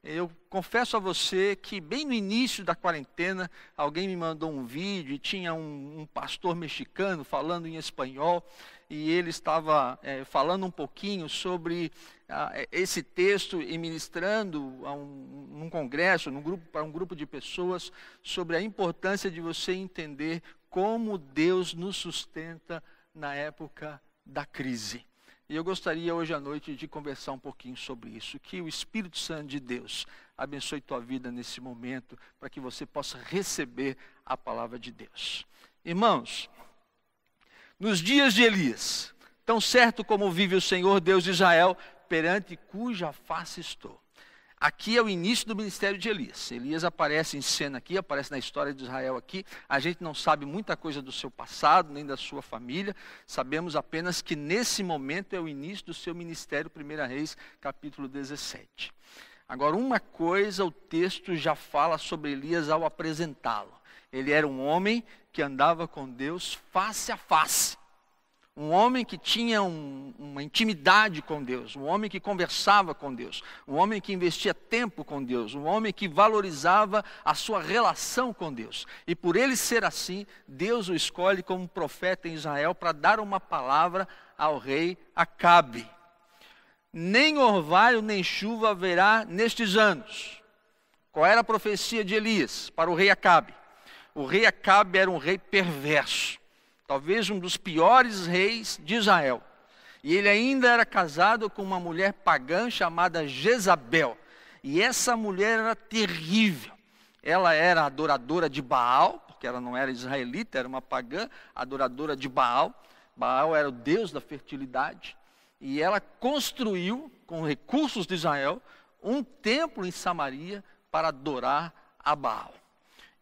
Eu 0.03 0.31
confesso 0.51 0.99
a 0.99 1.01
você 1.01 1.57
que 1.57 1.81
bem 1.81 2.05
no 2.05 2.13
início 2.13 2.63
da 2.63 2.75
quarentena, 2.75 3.51
alguém 3.75 4.07
me 4.07 4.15
mandou 4.15 4.53
um 4.53 4.67
vídeo 4.67 5.15
e 5.15 5.19
tinha 5.19 5.55
um, 5.55 6.01
um 6.01 6.07
pastor 6.07 6.55
mexicano 6.55 7.25
falando 7.25 7.67
em 7.67 7.77
espanhol 7.77 8.47
e 8.91 9.11
ele 9.11 9.31
estava 9.31 9.99
é, 10.03 10.23
falando 10.25 10.67
um 10.67 10.71
pouquinho 10.71 11.27
sobre 11.27 11.91
esse 12.73 13.03
texto 13.03 13.61
e 13.61 13.77
ministrando 13.77 14.81
a 14.85 14.93
um, 14.93 15.47
num 15.51 15.71
congresso, 15.71 16.31
num 16.31 16.43
grupo, 16.43 16.67
para 16.71 16.83
um 16.83 16.91
grupo 16.91 17.15
de 17.15 17.27
pessoas, 17.27 17.93
sobre 18.23 18.57
a 18.57 18.63
importância 18.63 19.31
de 19.31 19.41
você 19.41 19.73
entender 19.73 20.43
como 20.71 21.19
Deus 21.19 21.75
nos 21.75 21.97
sustenta 21.97 22.83
na 23.15 23.35
época 23.35 24.01
da 24.25 24.45
crise. 24.45 25.05
E 25.49 25.55
eu 25.55 25.63
gostaria 25.63 26.15
hoje 26.15 26.33
à 26.33 26.41
noite 26.41 26.75
de 26.75 26.89
conversar 26.89 27.33
um 27.33 27.39
pouquinho 27.39 27.77
sobre 27.77 28.11
isso. 28.11 28.41
Que 28.41 28.63
o 28.63 28.69
Espírito 28.69 29.19
Santo 29.19 29.49
de 29.49 29.61
Deus 29.61 30.07
abençoe 30.37 30.81
tua 30.81 31.01
vida 31.01 31.31
nesse 31.31 31.61
momento, 31.61 32.19
para 32.41 32.49
que 32.49 32.59
você 32.59 32.87
possa 32.87 33.19
receber 33.19 33.97
a 34.25 34.37
palavra 34.37 34.79
de 34.79 34.91
Deus. 34.91 35.47
Irmãos, 35.85 36.49
nos 37.79 37.99
dias 37.99 38.33
de 38.33 38.43
Elias, 38.43 39.15
tão 39.45 39.61
certo 39.61 40.03
como 40.03 40.31
vive 40.31 40.55
o 40.55 40.61
Senhor 40.61 40.99
Deus 40.99 41.23
de 41.23 41.31
Israel, 41.31 41.77
perante 42.09 42.57
cuja 42.57 43.13
face 43.13 43.61
estou. 43.61 44.01
Aqui 44.59 44.97
é 44.97 45.03
o 45.03 45.09
início 45.09 45.47
do 45.47 45.55
ministério 45.55 45.99
de 45.99 46.09
Elias. 46.09 46.51
Elias 46.51 46.85
aparece 46.85 47.37
em 47.37 47.43
cena 47.43 47.79
aqui, 47.79 47.99
aparece 47.99 48.31
na 48.31 48.39
história 48.39 48.73
de 48.73 48.85
Israel 48.85 49.17
aqui. 49.17 49.45
A 49.69 49.79
gente 49.79 50.03
não 50.03 50.15
sabe 50.15 50.47
muita 50.47 50.75
coisa 50.75 51.03
do 51.03 51.13
seu 51.13 51.31
passado, 51.31 51.93
nem 51.93 52.07
da 52.07 52.17
sua 52.17 52.41
família. 52.41 52.97
Sabemos 53.27 53.77
apenas 53.77 54.23
que 54.23 54.35
nesse 54.35 54.83
momento 54.83 55.35
é 55.35 55.41
o 55.41 55.49
início 55.49 55.85
do 55.85 55.93
seu 55.93 56.15
ministério, 56.15 56.71
1 56.75 57.07
Reis, 57.07 57.37
capítulo 57.61 58.09
17. 58.09 58.91
Agora, 59.47 59.77
uma 59.77 60.01
coisa 60.01 60.65
o 60.65 60.71
texto 60.71 61.37
já 61.37 61.55
fala 61.55 61.99
sobre 61.99 62.33
Elias 62.33 62.71
ao 62.71 62.87
apresentá-lo. 62.87 63.75
Ele 64.11 64.33
era 64.33 64.49
um 64.49 64.65
homem 64.65 65.05
que 65.31 65.43
andava 65.43 65.87
com 65.87 66.09
Deus 66.09 66.55
face 66.73 67.13
a 67.13 67.19
face 67.19 67.77
um 68.57 68.71
homem 68.71 69.05
que 69.05 69.19
tinha 69.19 69.63
um, 69.65 70.15
uma 70.17 70.43
intimidade 70.43 71.21
com 71.21 71.43
Deus, 71.43 71.75
um 71.75 71.85
homem 71.85 72.09
que 72.09 72.21
conversava 72.21 72.95
com 72.95 73.13
Deus, 73.13 73.43
um 73.67 73.75
homem 73.75 74.01
que 74.01 74.13
investia 74.13 74.55
tempo 74.55 75.05
com 75.05 75.23
Deus, 75.23 75.55
um 75.55 75.65
homem 75.65 75.93
que 75.93 76.07
valorizava 76.07 77.05
a 77.25 77.35
sua 77.35 77.61
relação 77.61 78.33
com 78.33 78.53
Deus. 78.53 78.87
E 79.09 79.17
por 79.17 79.35
ele 79.35 79.57
ser 79.57 79.85
assim, 79.85 80.25
Deus 80.47 80.89
o 80.89 80.95
escolhe 80.95 81.43
como 81.43 81.67
profeta 81.67 82.29
em 82.29 82.35
Israel 82.35 82.77
para 82.77 82.93
dar 82.93 83.19
uma 83.19 83.41
palavra 83.41 84.07
ao 84.39 84.59
rei 84.59 84.97
Acabe. 85.17 85.89
Nem 86.93 87.39
orvalho 87.39 88.01
nem 88.01 88.23
chuva 88.23 88.71
haverá 88.71 89.25
nestes 89.25 89.77
anos. 89.77 90.41
Qual 91.11 91.27
era 91.27 91.41
a 91.41 91.45
profecia 91.45 92.05
de 92.05 92.15
Elias 92.15 92.71
para 92.71 92.89
o 92.89 92.95
rei 92.95 93.11
Acabe? 93.11 93.53
O 94.15 94.25
rei 94.25 94.47
Acabe 94.47 94.97
era 94.97 95.11
um 95.11 95.19
rei 95.19 95.39
perverso 95.39 96.44
talvez 96.87 97.31
um 97.31 97.39
dos 97.39 97.57
piores 97.57 98.27
reis 98.27 98.79
de 98.83 98.95
Israel. 98.95 99.43
E 100.03 100.15
ele 100.15 100.29
ainda 100.29 100.69
era 100.69 100.85
casado 100.85 101.49
com 101.49 101.63
uma 101.63 101.81
mulher 101.81 102.13
pagã 102.13 102.69
chamada 102.69 103.27
Jezabel. 103.27 104.19
E 104.63 104.83
essa 104.83 105.17
mulher 105.17 105.59
era 105.61 105.75
terrível. 105.75 106.73
Ela 107.23 107.55
era 107.55 107.85
adoradora 107.85 108.51
de 108.51 108.61
Baal, 108.61 109.25
porque 109.27 109.47
ela 109.47 109.61
não 109.61 109.75
era 109.77 109.91
israelita, 109.91 110.59
era 110.59 110.69
uma 110.69 110.83
pagã, 110.83 111.29
adoradora 111.55 112.15
de 112.15 112.29
Baal. 112.29 112.75
Baal 113.17 113.57
era 113.57 113.69
o 113.69 113.73
deus 113.73 114.13
da 114.13 114.21
fertilidade. 114.21 115.17
E 115.59 115.81
ela 115.81 116.01
construiu, 116.01 117.11
com 117.27 117.43
recursos 117.43 118.07
de 118.07 118.15
Israel, 118.15 118.61
um 119.03 119.23
templo 119.23 119.87
em 119.87 119.91
Samaria 119.91 120.63
para 120.91 121.09
adorar 121.09 121.73
a 121.99 122.15
Baal. 122.15 122.53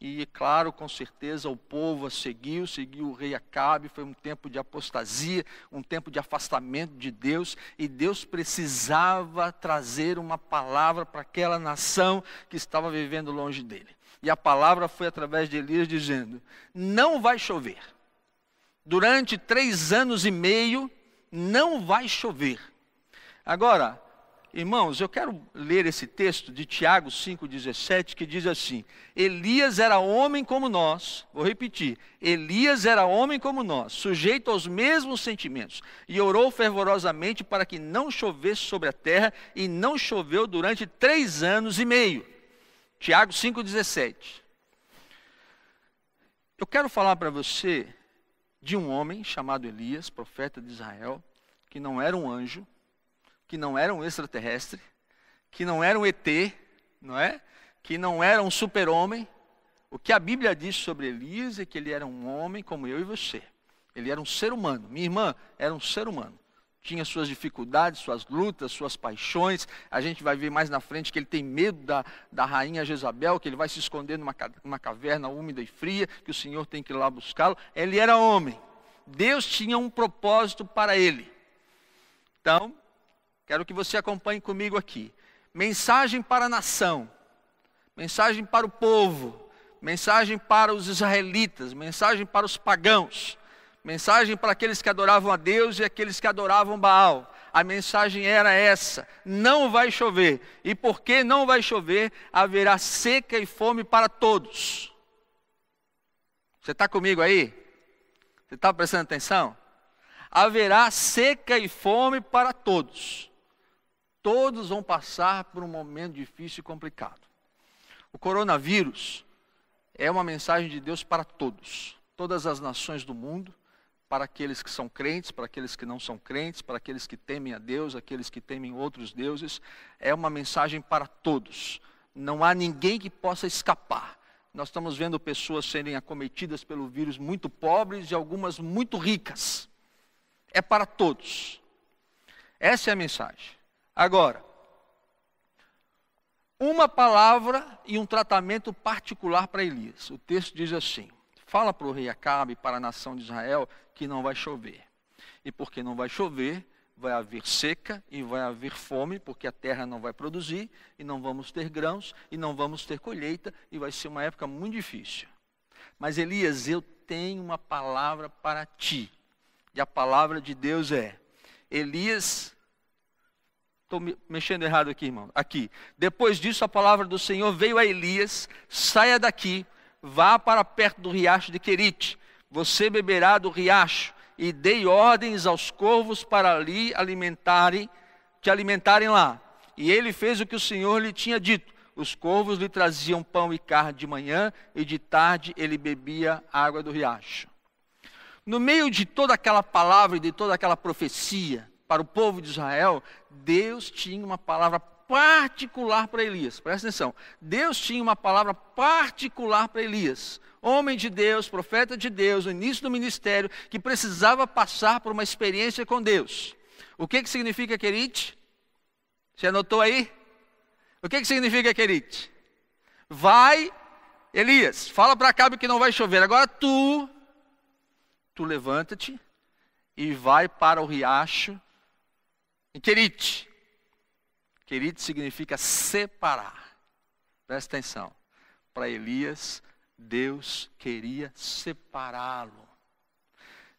E, 0.04 0.26
claro, 0.32 0.73
com 0.73 0.88
certeza 0.88 1.49
o 1.49 1.56
povo 1.56 2.06
a 2.06 2.11
seguiu, 2.11 2.66
seguiu 2.66 3.11
o 3.11 3.12
rei 3.12 3.37
Acabe, 3.37 3.88
foi 3.88 4.02
um 4.02 4.12
tempo 4.12 4.50
de 4.50 4.59
apostasia, 4.59 5.47
um 5.71 5.80
tempo 5.80 6.11
de 6.11 6.18
afastamento 6.18 6.97
de 6.97 7.09
Deus, 7.09 7.56
e 7.78 7.87
Deus 7.87 8.25
precisava 8.25 9.52
trazer 9.52 10.18
uma 10.18 10.37
palavra 10.37 11.06
para 11.06 11.21
aquela 11.21 11.56
nação 11.56 12.21
que 12.49 12.56
estava 12.56 12.90
vivendo 12.90 13.30
longe 13.30 13.62
dele. 13.62 13.94
E 14.21 14.28
a 14.28 14.37
palavra 14.37 14.88
foi 14.88 15.06
através 15.06 15.49
de 15.49 15.59
Elias 15.59 15.87
dizendo: 15.87 16.42
Não 16.75 17.23
vai 17.23 17.38
chover. 17.38 17.78
Durante 18.85 19.38
três 19.38 19.92
anos 19.92 20.26
e 20.26 20.32
meio, 20.32 20.90
não 21.30 21.87
vai 21.87 22.09
chover. 22.09 22.59
Agora, 23.47 24.02
Irmãos, 24.54 25.00
eu 25.00 25.09
quero 25.09 25.40
ler 25.54 25.87
esse 25.87 26.06
texto 26.06 26.52
de 26.52 26.66
Tiago 26.66 27.09
5,17 27.09 28.14
que 28.14 28.26
diz 28.26 28.47
assim: 28.47 28.85
Elias 29.16 29.78
era 29.78 29.99
homem 29.99 30.44
como 30.44 30.68
nós, 30.68 31.26
vou 31.32 31.42
repetir, 31.42 31.99
Elias 32.21 32.85
era 32.85 33.06
homem 33.06 33.40
como 33.40 33.64
nós, 33.64 33.94
sujeito 33.94 34.50
aos 34.50 34.66
mesmos 34.66 35.23
sentimentos, 35.23 35.80
e 36.06 36.21
orou 36.21 36.50
fervorosamente 36.50 37.42
para 37.42 37.64
que 37.64 37.78
não 37.78 38.11
chovesse 38.11 38.61
sobre 38.61 38.90
a 38.90 38.92
terra, 38.92 39.32
e 39.56 39.66
não 39.66 39.97
choveu 39.97 40.47
durante 40.47 40.87
três 40.87 41.42
anos 41.42 41.78
e 41.78 41.87
meio. 41.87 42.26
Tiago 43.00 43.32
5,17. 43.32 44.42
Eu 46.59 46.66
quero 46.66 46.90
falar 46.90 47.16
para 47.16 47.30
você 47.30 47.88
de 48.61 48.76
um 48.76 48.90
homem 48.90 49.25
chamado 49.25 49.66
Elias, 49.66 50.11
profeta 50.11 50.61
de 50.61 50.71
Israel, 50.71 51.25
que 51.71 51.80
não 51.80 52.00
era 52.00 52.14
um 52.14 52.30
anjo, 52.30 52.66
que 53.52 53.59
não 53.59 53.76
era 53.76 53.92
um 53.92 54.02
extraterrestre, 54.02 54.80
que 55.50 55.62
não 55.62 55.85
era 55.85 55.99
um 55.99 56.06
ET, 56.06 56.26
não 57.02 57.18
é? 57.18 57.38
Que 57.82 57.99
não 57.99 58.25
era 58.25 58.42
um 58.42 58.50
super-homem. 58.50 59.28
O 59.90 59.99
que 59.99 60.11
a 60.11 60.18
Bíblia 60.18 60.56
diz 60.56 60.75
sobre 60.75 61.09
Elias 61.09 61.59
é 61.59 61.66
que 61.66 61.76
ele 61.76 61.92
era 61.92 62.06
um 62.06 62.26
homem 62.26 62.62
como 62.62 62.87
eu 62.87 62.99
e 62.99 63.04
você. 63.04 63.42
Ele 63.94 64.11
era 64.11 64.18
um 64.18 64.25
ser 64.25 64.54
humano. 64.54 64.88
Minha 64.88 65.04
irmã 65.04 65.35
era 65.59 65.75
um 65.75 65.78
ser 65.78 66.09
humano. 66.09 66.32
Tinha 66.80 67.04
suas 67.04 67.28
dificuldades, 67.28 68.00
suas 68.00 68.26
lutas, 68.26 68.73
suas 68.73 68.97
paixões. 68.97 69.68
A 69.90 70.00
gente 70.00 70.25
vai 70.25 70.35
ver 70.35 70.49
mais 70.49 70.71
na 70.71 70.80
frente 70.80 71.12
que 71.12 71.18
ele 71.18 71.26
tem 71.26 71.42
medo 71.42 71.85
da, 71.85 72.06
da 72.32 72.47
rainha 72.47 72.87
Jezabel, 72.87 73.38
que 73.38 73.50
ele 73.50 73.56
vai 73.56 73.68
se 73.68 73.78
esconder 73.78 74.18
numa, 74.18 74.35
numa 74.64 74.78
caverna 74.78 75.28
úmida 75.28 75.61
e 75.61 75.66
fria, 75.66 76.06
que 76.06 76.30
o 76.30 76.35
Senhor 76.35 76.64
tem 76.64 76.82
que 76.82 76.90
ir 76.90 76.97
lá 76.97 77.11
buscá-lo. 77.11 77.54
Ele 77.76 77.99
era 77.99 78.16
homem. 78.16 78.59
Deus 79.06 79.44
tinha 79.44 79.76
um 79.76 79.90
propósito 79.90 80.64
para 80.64 80.97
ele. 80.97 81.30
Então, 82.40 82.75
Quero 83.46 83.64
que 83.64 83.72
você 83.72 83.96
acompanhe 83.96 84.40
comigo 84.40 84.76
aqui. 84.76 85.12
Mensagem 85.52 86.22
para 86.22 86.46
a 86.46 86.49
nação, 86.49 87.11
mensagem 87.96 88.44
para 88.44 88.64
o 88.64 88.70
povo, 88.70 89.50
mensagem 89.80 90.38
para 90.38 90.72
os 90.72 90.88
israelitas, 90.88 91.75
mensagem 91.75 92.25
para 92.25 92.46
os 92.46 92.56
pagãos, 92.56 93.37
mensagem 93.84 94.37
para 94.37 94.52
aqueles 94.52 94.80
que 94.80 94.88
adoravam 94.88 95.30
a 95.30 95.37
Deus 95.37 95.78
e 95.78 95.84
aqueles 95.84 96.20
que 96.20 96.26
adoravam 96.26 96.78
Baal. 96.78 97.34
A 97.52 97.62
mensagem 97.62 98.25
era 98.25 98.52
essa: 98.52 99.06
não 99.25 99.70
vai 99.70 99.90
chover. 99.90 100.40
E 100.64 100.75
porque 100.75 101.22
não 101.22 101.46
vai 101.46 101.61
chover, 101.61 102.11
haverá 102.32 102.78
seca 102.78 103.37
e 103.37 103.44
fome 103.44 103.84
para 103.84 104.08
todos. 104.08 104.90
Você 106.62 106.72
está 106.72 106.88
comigo 106.88 107.20
aí? 107.20 107.52
Você 108.49 108.54
está 108.54 108.72
prestando 108.72 109.02
atenção? 109.02 109.56
Haverá 110.30 110.90
seca 110.90 111.58
e 111.58 111.68
fome 111.68 112.20
para 112.20 112.52
todos. 112.52 113.31
Todos 114.22 114.68
vão 114.68 114.82
passar 114.82 115.44
por 115.44 115.64
um 115.64 115.68
momento 115.68 116.14
difícil 116.14 116.60
e 116.60 116.62
complicado. 116.62 117.20
O 118.12 118.18
coronavírus 118.18 119.24
é 119.94 120.10
uma 120.10 120.22
mensagem 120.22 120.68
de 120.68 120.80
Deus 120.80 121.02
para 121.02 121.24
todos, 121.24 121.96
todas 122.16 122.46
as 122.46 122.60
nações 122.60 123.04
do 123.04 123.14
mundo, 123.14 123.52
para 124.08 124.24
aqueles 124.24 124.62
que 124.62 124.70
são 124.70 124.88
crentes, 124.88 125.30
para 125.30 125.46
aqueles 125.46 125.74
que 125.74 125.86
não 125.86 125.98
são 125.98 126.18
crentes, 126.18 126.60
para 126.60 126.76
aqueles 126.76 127.06
que 127.06 127.16
temem 127.16 127.54
a 127.54 127.58
Deus, 127.58 127.96
aqueles 127.96 128.28
que 128.28 128.42
temem 128.42 128.74
outros 128.74 129.12
deuses. 129.12 129.60
É 129.98 130.12
uma 130.12 130.28
mensagem 130.28 130.82
para 130.82 131.06
todos. 131.06 131.80
Não 132.14 132.44
há 132.44 132.54
ninguém 132.54 132.98
que 132.98 133.08
possa 133.08 133.46
escapar. 133.46 134.18
Nós 134.52 134.68
estamos 134.68 134.98
vendo 134.98 135.18
pessoas 135.18 135.64
serem 135.64 135.96
acometidas 135.96 136.62
pelo 136.62 136.86
vírus 136.86 137.16
muito 137.16 137.48
pobres 137.48 138.10
e 138.10 138.14
algumas 138.14 138.58
muito 138.58 138.98
ricas. 138.98 139.66
É 140.52 140.60
para 140.60 140.84
todos. 140.84 141.58
Essa 142.60 142.90
é 142.90 142.92
a 142.92 142.96
mensagem. 142.96 143.62
Agora, 143.94 144.44
uma 146.58 146.88
palavra 146.88 147.78
e 147.84 147.99
um 147.99 148.06
tratamento 148.06 148.72
particular 148.72 149.49
para 149.49 149.64
Elias. 149.64 150.11
O 150.11 150.18
texto 150.18 150.56
diz 150.56 150.72
assim: 150.72 151.11
Fala 151.46 151.75
para 151.75 151.87
o 151.87 151.92
rei 151.92 152.08
Acabe, 152.08 152.56
para 152.56 152.76
a 152.76 152.80
nação 152.80 153.14
de 153.14 153.22
Israel, 153.22 153.68
que 153.94 154.06
não 154.06 154.22
vai 154.22 154.34
chover. 154.34 154.82
E 155.44 155.52
porque 155.52 155.82
não 155.82 155.94
vai 155.94 156.08
chover, 156.08 156.64
vai 156.96 157.12
haver 157.12 157.46
seca 157.46 158.02
e 158.11 158.22
vai 158.22 158.40
haver 158.40 158.72
fome, 158.72 159.18
porque 159.18 159.46
a 159.46 159.52
terra 159.52 159.84
não 159.84 160.00
vai 160.00 160.12
produzir, 160.12 160.70
e 160.99 161.04
não 161.04 161.20
vamos 161.20 161.50
ter 161.50 161.68
grãos, 161.68 162.14
e 162.30 162.37
não 162.37 162.54
vamos 162.54 162.87
ter 162.87 163.00
colheita, 163.00 163.52
e 163.70 163.78
vai 163.78 163.90
ser 163.90 164.08
uma 164.08 164.22
época 164.22 164.46
muito 164.46 164.75
difícil. 164.75 165.28
Mas 165.99 166.16
Elias, 166.16 166.68
eu 166.68 166.80
tenho 166.80 167.42
uma 167.42 167.58
palavra 167.58 168.28
para 168.28 168.64
ti. 168.64 169.12
E 169.75 169.80
a 169.80 169.87
palavra 169.87 170.40
de 170.40 170.54
Deus 170.54 170.92
é: 170.92 171.18
Elias 171.70 172.56
Estou 173.92 174.16
mexendo 174.26 174.62
errado 174.62 174.88
aqui, 174.88 175.04
irmão. 175.04 175.28
Aqui. 175.34 175.70
Depois 175.99 176.38
disso, 176.38 176.64
a 176.64 176.68
palavra 176.68 177.04
do 177.04 177.18
Senhor 177.18 177.52
veio 177.52 177.76
a 177.76 177.84
Elias: 177.84 178.49
saia 178.66 179.18
daqui, 179.18 179.66
vá 180.00 180.38
para 180.38 180.64
perto 180.64 181.02
do 181.02 181.11
riacho 181.11 181.52
de 181.52 181.58
Querite. 181.58 182.18
Você 182.50 182.88
beberá 182.88 183.37
do 183.37 183.50
riacho. 183.50 184.14
E 184.38 184.50
dei 184.50 184.87
ordens 184.87 185.44
aos 185.44 185.70
corvos 185.70 186.25
para 186.25 186.56
ali 186.56 186.94
alimentarem, 186.94 187.87
te 188.40 188.50
alimentarem 188.50 189.11
lá. 189.11 189.38
E 189.76 189.92
ele 189.92 190.11
fez 190.11 190.40
o 190.40 190.46
que 190.46 190.56
o 190.56 190.61
Senhor 190.61 190.99
lhe 190.99 191.12
tinha 191.12 191.38
dito. 191.38 191.70
Os 191.94 192.14
corvos 192.14 192.58
lhe 192.58 192.70
traziam 192.70 193.22
pão 193.22 193.52
e 193.52 193.58
carne 193.58 193.92
de 193.92 194.06
manhã, 194.06 194.54
e 194.75 194.87
de 194.87 194.99
tarde 194.99 195.52
ele 195.54 195.76
bebia 195.76 196.42
água 196.50 196.82
do 196.82 196.90
riacho. 196.90 197.46
No 198.46 198.58
meio 198.58 198.90
de 198.90 199.04
toda 199.04 199.34
aquela 199.34 199.62
palavra 199.62 200.16
e 200.16 200.20
de 200.20 200.32
toda 200.32 200.54
aquela 200.54 200.78
profecia, 200.78 201.70
para 201.92 202.00
o 202.00 202.06
povo 202.06 202.40
de 202.40 202.49
Israel, 202.49 203.02
Deus 203.28 203.90
tinha 203.90 204.25
uma 204.25 204.38
palavra 204.38 204.80
particular 204.80 206.08
para 206.08 206.25
Elias. 206.25 206.58
Presta 206.58 206.88
atenção. 206.88 207.14
Deus 207.38 207.78
tinha 207.78 208.02
uma 208.02 208.16
palavra 208.16 208.54
particular 208.54 209.68
para 209.68 209.82
Elias. 209.82 210.40
Homem 210.62 210.96
de 210.96 211.11
Deus, 211.11 211.50
profeta 211.50 211.94
de 211.94 212.08
Deus, 212.08 212.46
no 212.46 212.50
início 212.50 212.82
do 212.82 212.90
ministério, 212.90 213.50
que 213.68 213.78
precisava 213.78 214.46
passar 214.46 215.00
por 215.00 215.12
uma 215.12 215.22
experiência 215.22 215.84
com 215.84 216.00
Deus. 216.00 216.56
O 216.96 217.06
que, 217.06 217.22
que 217.22 217.28
significa 217.28 217.76
querite? 217.76 218.38
Você 219.37 219.49
anotou 219.49 219.82
aí? 219.82 220.11
O 221.02 221.11
que, 221.11 221.20
que 221.20 221.26
significa 221.26 221.75
querite? 221.75 222.32
Vai, 223.06 223.70
Elias, 224.32 224.88
fala 224.88 225.14
para 225.14 225.28
Acabe 225.28 225.58
que 225.58 225.68
não 225.68 225.78
vai 225.78 225.92
chover. 225.92 226.22
Agora 226.22 226.49
tu, 226.49 227.06
tu 228.34 228.44
levanta-te 228.44 229.20
e 229.94 230.14
vai 230.14 230.49
para 230.49 230.80
o 230.80 230.87
riacho 230.87 231.61
em 232.74 232.80
Querite. 232.80 233.48
Querite 234.66 235.02
significa 235.02 235.56
separar. 235.56 236.76
Presta 237.46 237.76
atenção. 237.76 238.12
Para 238.72 238.88
Elias, 238.88 239.62
Deus 239.98 240.70
queria 240.78 241.30
separá-lo. 241.34 242.68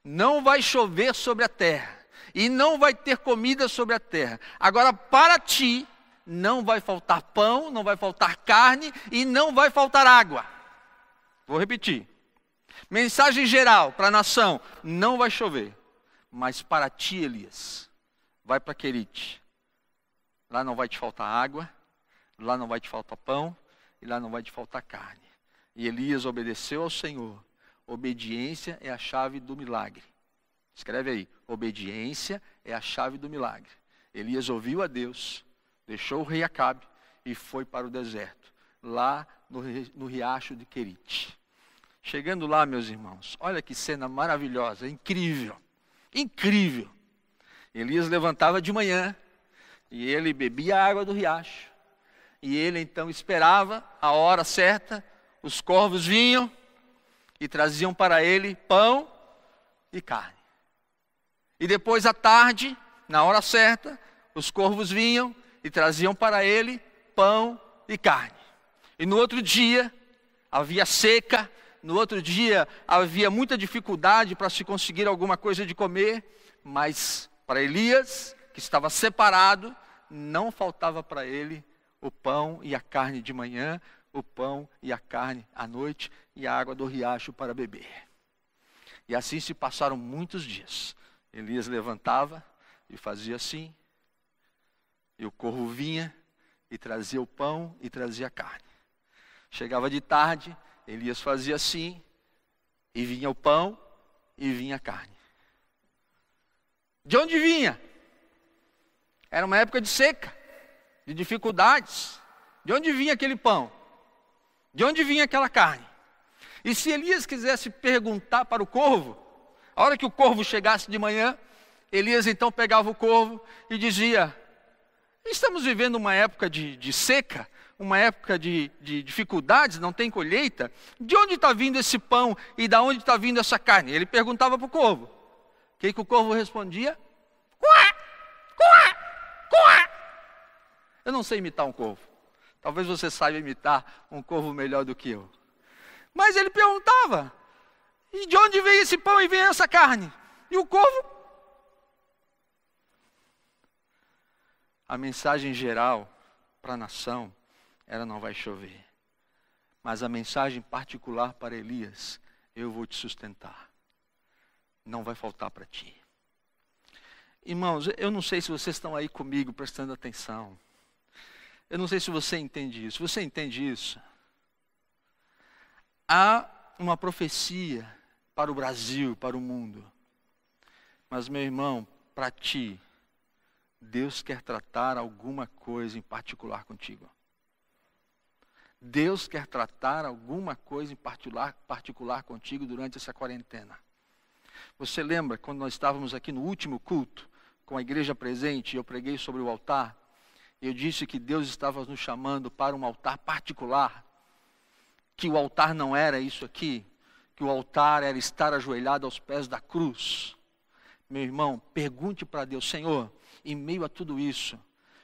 Não 0.04 0.44
vai 0.44 0.62
chover 0.62 1.16
sobre 1.16 1.46
a 1.46 1.50
terra, 1.50 1.98
e 2.36 2.50
não 2.50 2.78
vai 2.78 2.94
ter 2.94 3.18
comida 3.18 3.68
sobre 3.68 3.96
a 3.96 4.00
terra. 4.00 4.40
Agora, 4.60 4.92
para 4.94 5.40
ti, 5.40 5.88
não 6.26 6.64
vai 6.64 6.80
faltar 6.80 7.22
pão, 7.22 7.72
não 7.72 7.84
vai 7.84 7.98
faltar 7.98 8.38
carne 8.38 8.94
e 9.12 9.26
não 9.26 9.54
vai 9.54 9.70
faltar 9.70 10.06
água. 10.06 10.46
Vou 11.48 11.58
repetir. 11.58 12.08
Mensagem 12.90 13.46
geral 13.46 13.92
para 13.92 14.08
a 14.08 14.12
nação: 14.12 14.60
não 14.84 15.18
vai 15.18 15.30
chover, 15.30 15.76
mas 16.32 16.62
para 16.62 16.90
ti, 16.90 17.18
Elias, 17.18 17.90
vai 18.44 18.60
para 18.60 18.74
Querite. 18.74 19.42
Lá 20.50 20.64
não 20.64 20.76
vai 20.76 20.88
te 20.88 20.98
faltar 20.98 21.28
água, 21.28 21.70
lá 22.38 22.58
não 22.58 22.68
vai 22.68 22.80
te 22.80 22.90
faltar 22.90 23.18
pão, 23.18 23.56
e 24.02 24.06
lá 24.06 24.20
não 24.20 24.30
vai 24.30 24.44
te 24.44 24.52
faltar 24.52 24.82
carne. 24.82 25.22
E 25.76 25.88
Elias 25.88 26.26
obedeceu 26.26 26.84
ao 26.84 26.90
Senhor. 26.90 27.44
Obediência 27.88 28.78
é 28.82 28.92
a 28.92 28.98
chave 28.98 29.40
do 29.40 29.56
milagre. 29.56 30.04
Escreve 30.76 31.10
aí: 31.10 31.30
obediência 31.48 32.42
é 32.64 32.74
a 32.74 32.82
chave 32.82 33.18
do 33.18 33.30
milagre. 33.30 33.70
Elias 34.14 34.50
ouviu 34.50 34.82
a 34.82 34.88
Deus, 34.88 35.44
deixou 35.88 36.22
o 36.22 36.26
rei 36.26 36.44
Acabe 36.44 36.86
e 37.26 37.34
foi 37.34 37.66
para 37.66 37.88
o 37.88 37.90
deserto, 37.90 38.54
lá 38.82 39.26
no, 39.50 39.62
no 39.96 40.06
riacho 40.06 40.56
de 40.56 40.66
Querite. 40.66 41.38
Chegando 42.02 42.46
lá, 42.46 42.66
meus 42.66 42.90
irmãos, 42.90 43.38
olha 43.40 43.62
que 43.62 43.74
cena 43.74 44.10
maravilhosa, 44.10 44.88
incrível, 44.88 45.56
incrível. 46.14 46.90
Elias 47.74 48.08
levantava 48.08 48.62
de 48.62 48.72
manhã 48.72 49.16
e 49.90 50.10
ele 50.10 50.34
bebia 50.34 50.78
a 50.78 50.86
água 50.86 51.04
do 51.04 51.14
riacho. 51.14 51.72
E 52.42 52.56
ele 52.56 52.80
então 52.80 53.10
esperava 53.10 53.84
a 54.02 54.12
hora 54.12 54.44
certa, 54.44 55.04
os 55.42 55.62
corvos 55.62 56.06
vinham 56.06 56.52
e 57.40 57.48
traziam 57.48 57.94
para 57.94 58.24
ele 58.24 58.56
pão 58.56 59.08
e 59.92 60.02
carne. 60.02 60.38
E 61.60 61.68
depois 61.68 62.06
à 62.06 62.14
tarde, 62.14 62.78
na 63.08 63.24
hora 63.24 63.42
certa, 63.42 64.00
os 64.36 64.52
corvos 64.52 64.92
vinham 64.92 65.36
e 65.64 65.70
traziam 65.70 66.14
para 66.14 66.44
ele 66.44 66.82
pão 67.16 67.60
e 67.88 67.98
carne. 67.98 68.34
E 69.00 69.06
no 69.06 69.18
outro 69.18 69.42
dia 69.42 69.94
havia 70.52 70.86
seca, 70.86 71.50
no 71.82 71.96
outro 71.96 72.22
dia 72.22 72.68
havia 72.88 73.30
muita 73.30 73.58
dificuldade 73.58 74.36
para 74.36 74.50
se 74.50 74.64
conseguir 74.64 75.08
alguma 75.08 75.38
coisa 75.38 75.66
de 75.66 75.74
comer, 75.74 76.24
mas 76.64 77.30
para 77.46 77.62
Elias, 77.62 78.36
que 78.54 78.60
estava 78.60 78.90
separado, 78.90 79.76
não 80.10 80.52
faltava 80.52 81.04
para 81.04 81.26
ele 81.26 81.64
o 82.00 82.12
pão 82.12 82.60
e 82.62 82.76
a 82.76 82.82
carne 82.82 83.22
de 83.22 83.34
manhã, 83.34 83.82
o 84.12 84.22
pão 84.22 84.70
e 84.82 84.94
a 84.94 84.98
carne 84.98 85.46
à 85.54 85.68
noite 85.68 86.12
e 86.36 86.46
a 86.48 86.58
água 86.58 86.76
do 86.76 86.86
riacho 86.86 87.34
para 87.34 87.54
beber. 87.54 87.88
E 89.08 89.16
assim 89.16 89.40
se 89.40 89.54
passaram 89.54 89.98
muitos 89.98 90.44
dias. 90.44 90.96
Elias 91.32 91.68
levantava 91.68 92.46
e 92.90 92.96
fazia 92.96 93.36
assim, 93.36 93.74
e 95.18 95.26
o 95.26 95.32
corvo 95.32 95.68
vinha 95.68 96.16
e 96.70 96.78
trazia 96.78 97.22
o 97.22 97.28
pão 97.28 97.76
e 97.82 97.90
trazia 97.90 98.28
a 98.28 98.30
carne. 98.30 98.64
Chegava 99.50 99.90
de 99.90 100.00
tarde, 100.00 100.56
Elias 100.88 101.20
fazia 101.22 101.56
assim, 101.56 102.02
e 102.94 103.06
vinha 103.06 103.30
o 103.30 103.36
pão 103.36 103.78
e 104.38 104.52
vinha 104.52 104.76
a 104.76 104.80
carne. 104.80 105.13
De 107.06 107.18
onde 107.18 107.38
vinha? 107.38 107.80
Era 109.30 109.46
uma 109.46 109.58
época 109.58 109.82
de 109.82 109.88
seca, 109.88 110.34
de 111.06 111.14
dificuldades. 111.14 112.20
De 112.64 112.72
onde 112.72 112.92
vinha 112.94 113.14
aquele 113.14 113.36
pão? 113.36 113.72
De 114.74 114.84
onde 114.86 115.04
vinha 115.04 115.26
aquela 115.26 115.50
carne? 115.50 115.86
E 116.64 116.74
se 116.74 116.92
Elias 116.92 117.26
quisesse 117.26 117.70
perguntar 117.70 118.46
para 118.46 118.64
o 118.64 118.68
corvo, 118.68 119.18
a 119.76 119.84
hora 119.84 119.98
que 119.98 120.06
o 120.06 120.12
corvo 120.12 120.44
chegasse 120.44 120.90
de 120.90 120.98
manhã, 120.98 121.38
Elias 121.92 122.26
então 122.26 122.52
pegava 122.52 122.90
o 122.90 122.96
corvo 122.96 123.44
e 123.70 123.78
dizia: 123.78 124.36
Estamos 125.26 125.66
vivendo 125.66 125.96
uma 125.96 126.14
época 126.14 126.50
de, 126.50 126.78
de 126.78 126.94
seca, 126.94 127.48
uma 127.78 127.98
época 127.98 128.40
de, 128.40 128.72
de, 128.80 129.04
dificuldades, 129.04 129.78
não 129.78 129.92
tem 129.92 130.10
colheita. 130.10 130.72
De 131.00 131.18
onde 131.18 131.36
está 131.36 131.52
vindo 131.54 131.78
esse 131.78 132.00
pão 132.00 132.36
e 132.58 132.68
de 132.68 132.78
onde 132.78 133.00
está 133.00 133.18
vindo 133.18 133.40
essa 133.40 133.60
carne? 133.60 133.92
Ele 133.92 134.06
perguntava 134.06 134.58
para 134.58 134.66
o 134.66 134.70
corvo. 134.70 135.23
O 135.84 135.86
que, 135.86 135.92
que 135.92 136.00
o 136.00 136.06
corvo 136.06 136.32
respondia? 136.32 136.98
Cuá, 137.60 137.94
cuá, 138.56 138.96
cuá. 139.50 139.90
Eu 141.04 141.12
não 141.12 141.22
sei 141.22 141.40
imitar 141.40 141.66
um 141.66 141.74
corvo. 141.74 142.00
Talvez 142.62 142.88
você 142.88 143.12
saiba 143.12 143.38
imitar 143.38 144.06
um 144.10 144.24
corvo 144.24 144.54
melhor 144.54 144.86
do 144.86 144.96
que 144.96 145.10
eu. 145.10 145.30
Mas 146.14 146.38
ele 146.38 146.50
perguntava: 146.50 147.34
e 148.14 148.26
de 148.26 148.38
onde 148.38 148.62
veio 148.62 148.82
esse 148.82 148.98
pão 148.98 149.20
e 149.20 149.28
veio 149.28 149.44
essa 149.44 149.68
carne? 149.68 150.10
E 150.50 150.58
o 150.58 150.66
corvo 150.66 151.06
A 154.88 154.98
mensagem 154.98 155.54
geral 155.54 156.10
para 156.62 156.76
a 156.76 156.78
nação 156.78 157.34
era 157.86 158.06
não 158.06 158.22
vai 158.22 158.34
chover. 158.34 158.86
Mas 159.84 160.02
a 160.02 160.08
mensagem 160.08 160.62
particular 160.62 161.34
para 161.34 161.58
Elias, 161.58 162.22
eu 162.56 162.72
vou 162.72 162.86
te 162.86 162.96
sustentar. 162.96 163.73
Não 164.86 165.04
vai 165.04 165.16
faltar 165.16 165.50
para 165.52 165.66
ti. 165.66 165.96
Irmãos, 167.46 167.88
eu 167.98 168.10
não 168.10 168.22
sei 168.22 168.42
se 168.42 168.52
vocês 168.52 168.76
estão 168.76 168.96
aí 168.96 169.10
comigo 169.10 169.52
prestando 169.52 169.92
atenção. 169.92 170.58
Eu 171.70 171.78
não 171.78 171.88
sei 171.88 172.00
se 172.00 172.10
você 172.12 172.38
entende 172.38 172.86
isso. 172.86 173.06
Você 173.06 173.22
entende 173.22 173.68
isso? 173.68 174.00
Há 176.08 176.50
uma 176.78 176.96
profecia 176.96 177.88
para 178.36 178.52
o 178.52 178.56
Brasil, 178.56 179.16
para 179.16 179.36
o 179.36 179.42
mundo. 179.42 179.84
Mas, 181.10 181.28
meu 181.28 181.42
irmão, 181.42 181.88
para 182.16 182.32
ti, 182.32 182.80
Deus 183.80 184.22
quer 184.22 184.42
tratar 184.42 184.98
alguma 184.98 185.48
coisa 185.48 185.98
em 185.98 186.02
particular 186.02 186.64
contigo. 186.64 187.10
Deus 188.80 189.28
quer 189.28 189.48
tratar 189.48 190.06
alguma 190.06 190.56
coisa 190.56 190.92
em 190.92 190.96
particular, 190.96 191.54
particular 191.68 192.24
contigo 192.24 192.66
durante 192.66 192.98
essa 192.98 193.14
quarentena. 193.14 193.78
Você 194.78 195.04
lembra 195.04 195.38
quando 195.38 195.60
nós 195.60 195.74
estávamos 195.74 196.14
aqui 196.14 196.32
no 196.32 196.42
último 196.42 196.80
culto, 196.80 197.30
com 197.66 197.78
a 197.78 197.82
igreja 197.82 198.14
presente, 198.14 198.76
eu 198.76 198.84
preguei 198.84 199.18
sobre 199.18 199.42
o 199.42 199.50
altar? 199.50 199.98
Eu 200.62 200.74
disse 200.74 201.06
que 201.06 201.20
Deus 201.20 201.48
estava 201.48 201.84
nos 201.86 202.00
chamando 202.00 202.50
para 202.50 202.76
um 202.76 202.86
altar 202.86 203.18
particular, 203.18 204.06
que 205.16 205.28
o 205.28 205.38
altar 205.38 205.74
não 205.74 205.96
era 205.96 206.20
isso 206.20 206.46
aqui, 206.46 206.86
que 207.36 207.44
o 207.44 207.50
altar 207.50 208.04
era 208.04 208.18
estar 208.18 208.54
ajoelhado 208.54 209.06
aos 209.06 209.20
pés 209.20 209.48
da 209.48 209.60
cruz. 209.60 210.36
Meu 211.10 211.22
irmão, 211.22 211.62
pergunte 211.74 212.26
para 212.26 212.46
Deus, 212.46 212.70
Senhor, 212.70 213.12
em 213.44 213.56
meio 213.56 213.84
a 213.84 213.90
tudo 213.90 214.20
isso, 214.20 214.60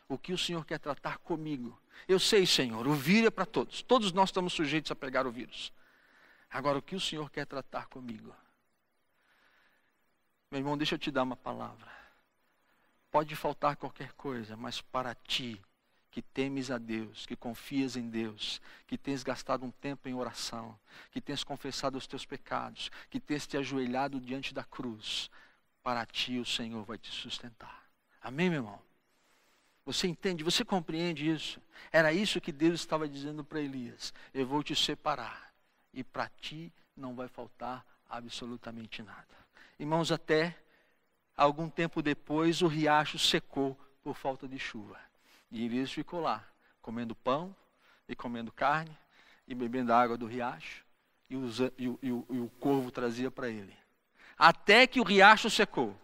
o 0.08 0.18
que 0.18 0.34
o 0.34 0.38
Senhor 0.38 0.66
quer 0.66 0.80
tratar 0.80 1.18
comigo. 1.20 1.80
Eu 2.08 2.20
sei, 2.20 2.46
Senhor, 2.46 2.88
o 2.88 2.94
vírus 2.94 3.28
é 3.28 3.32
para 3.32 3.46
todos. 3.46 3.82
Todos 3.82 4.12
nós 4.12 4.30
estamos 4.30 4.54
sujeitos 4.54 4.92
a 4.92 4.96
pegar 4.96 5.28
o 5.28 5.32
vírus. 5.32 5.72
Agora, 6.50 6.78
o 6.78 6.82
que 6.82 6.96
o 6.96 7.00
Senhor 7.00 7.30
quer 7.30 7.46
tratar 7.46 7.88
comigo? 7.88 8.34
Meu 10.52 10.60
irmão, 10.60 10.78
deixa 10.78 10.96
eu 10.96 11.00
te 11.00 11.12
dar 11.12 11.24
uma 11.24 11.36
palavra. 11.36 11.92
Pode 13.12 13.36
faltar 13.36 13.76
qualquer 13.76 14.14
coisa, 14.14 14.58
mas 14.58 14.82
para 14.82 15.14
ti, 15.14 15.62
que 16.12 16.22
temes 16.22 16.72
a 16.72 16.78
Deus, 16.78 17.26
que 17.26 17.36
confias 17.36 17.96
em 17.96 18.10
Deus, 18.10 18.60
que 18.88 18.98
tens 18.98 19.22
gastado 19.22 19.64
um 19.64 19.72
tempo 19.72 20.10
em 20.10 20.16
oração, 20.16 20.78
que 21.12 21.22
tens 21.22 21.44
confessado 21.44 21.98
os 21.98 22.08
teus 22.08 22.26
pecados, 22.26 22.90
que 23.10 23.20
tens 23.20 23.46
te 23.46 23.58
ajoelhado 23.58 24.20
diante 24.20 24.54
da 24.54 24.64
cruz, 24.64 25.30
para 25.84 26.06
ti 26.06 26.40
o 26.40 26.46
Senhor 26.46 26.84
vai 26.84 26.98
te 26.98 27.12
sustentar. 27.12 27.84
Amém, 28.22 28.50
meu 28.50 28.60
irmão? 28.60 28.82
Você 29.86 30.08
entende, 30.08 30.44
você 30.44 30.66
compreende 30.66 31.30
isso? 31.30 31.62
Era 31.92 32.12
isso 32.12 32.42
que 32.42 32.52
Deus 32.52 32.80
estava 32.80 33.08
dizendo 33.08 33.44
para 33.44 33.62
Elias: 33.62 34.14
Eu 34.34 34.46
vou 34.46 34.62
te 34.62 34.76
separar, 34.76 35.54
e 35.94 36.04
para 36.04 36.30
ti 36.42 36.72
não 36.96 37.16
vai 37.16 37.28
faltar 37.28 37.86
absolutamente 38.08 39.02
nada. 39.02 39.40
Irmãos, 39.80 40.12
até 40.12 40.58
algum 41.36 41.70
tempo 41.70 42.02
depois 42.02 42.62
o 42.62 42.68
riacho 42.68 43.18
secou 43.18 43.80
por 44.04 44.16
falta 44.16 44.48
de 44.48 44.60
chuva. 44.60 45.00
E 45.50 45.66
Elias 45.66 45.92
ficou 45.92 46.20
lá, 46.20 46.46
comendo 46.82 47.16
pão 47.16 47.56
e 48.08 48.16
comendo 48.16 48.52
carne 48.52 48.96
e 49.48 49.56
bebendo 49.56 49.94
a 49.94 50.00
água 50.00 50.18
do 50.18 50.28
riacho, 50.28 50.86
e, 51.30 51.36
usa, 51.36 51.74
e, 51.78 51.86
e, 51.86 52.08
e 52.08 52.12
o 52.12 52.52
corvo 52.60 52.92
trazia 52.92 53.32
para 53.32 53.50
ele. 53.50 53.76
Até 54.38 54.86
que 54.86 55.00
o 55.00 55.04
riacho 55.04 55.50
secou. 55.50 56.00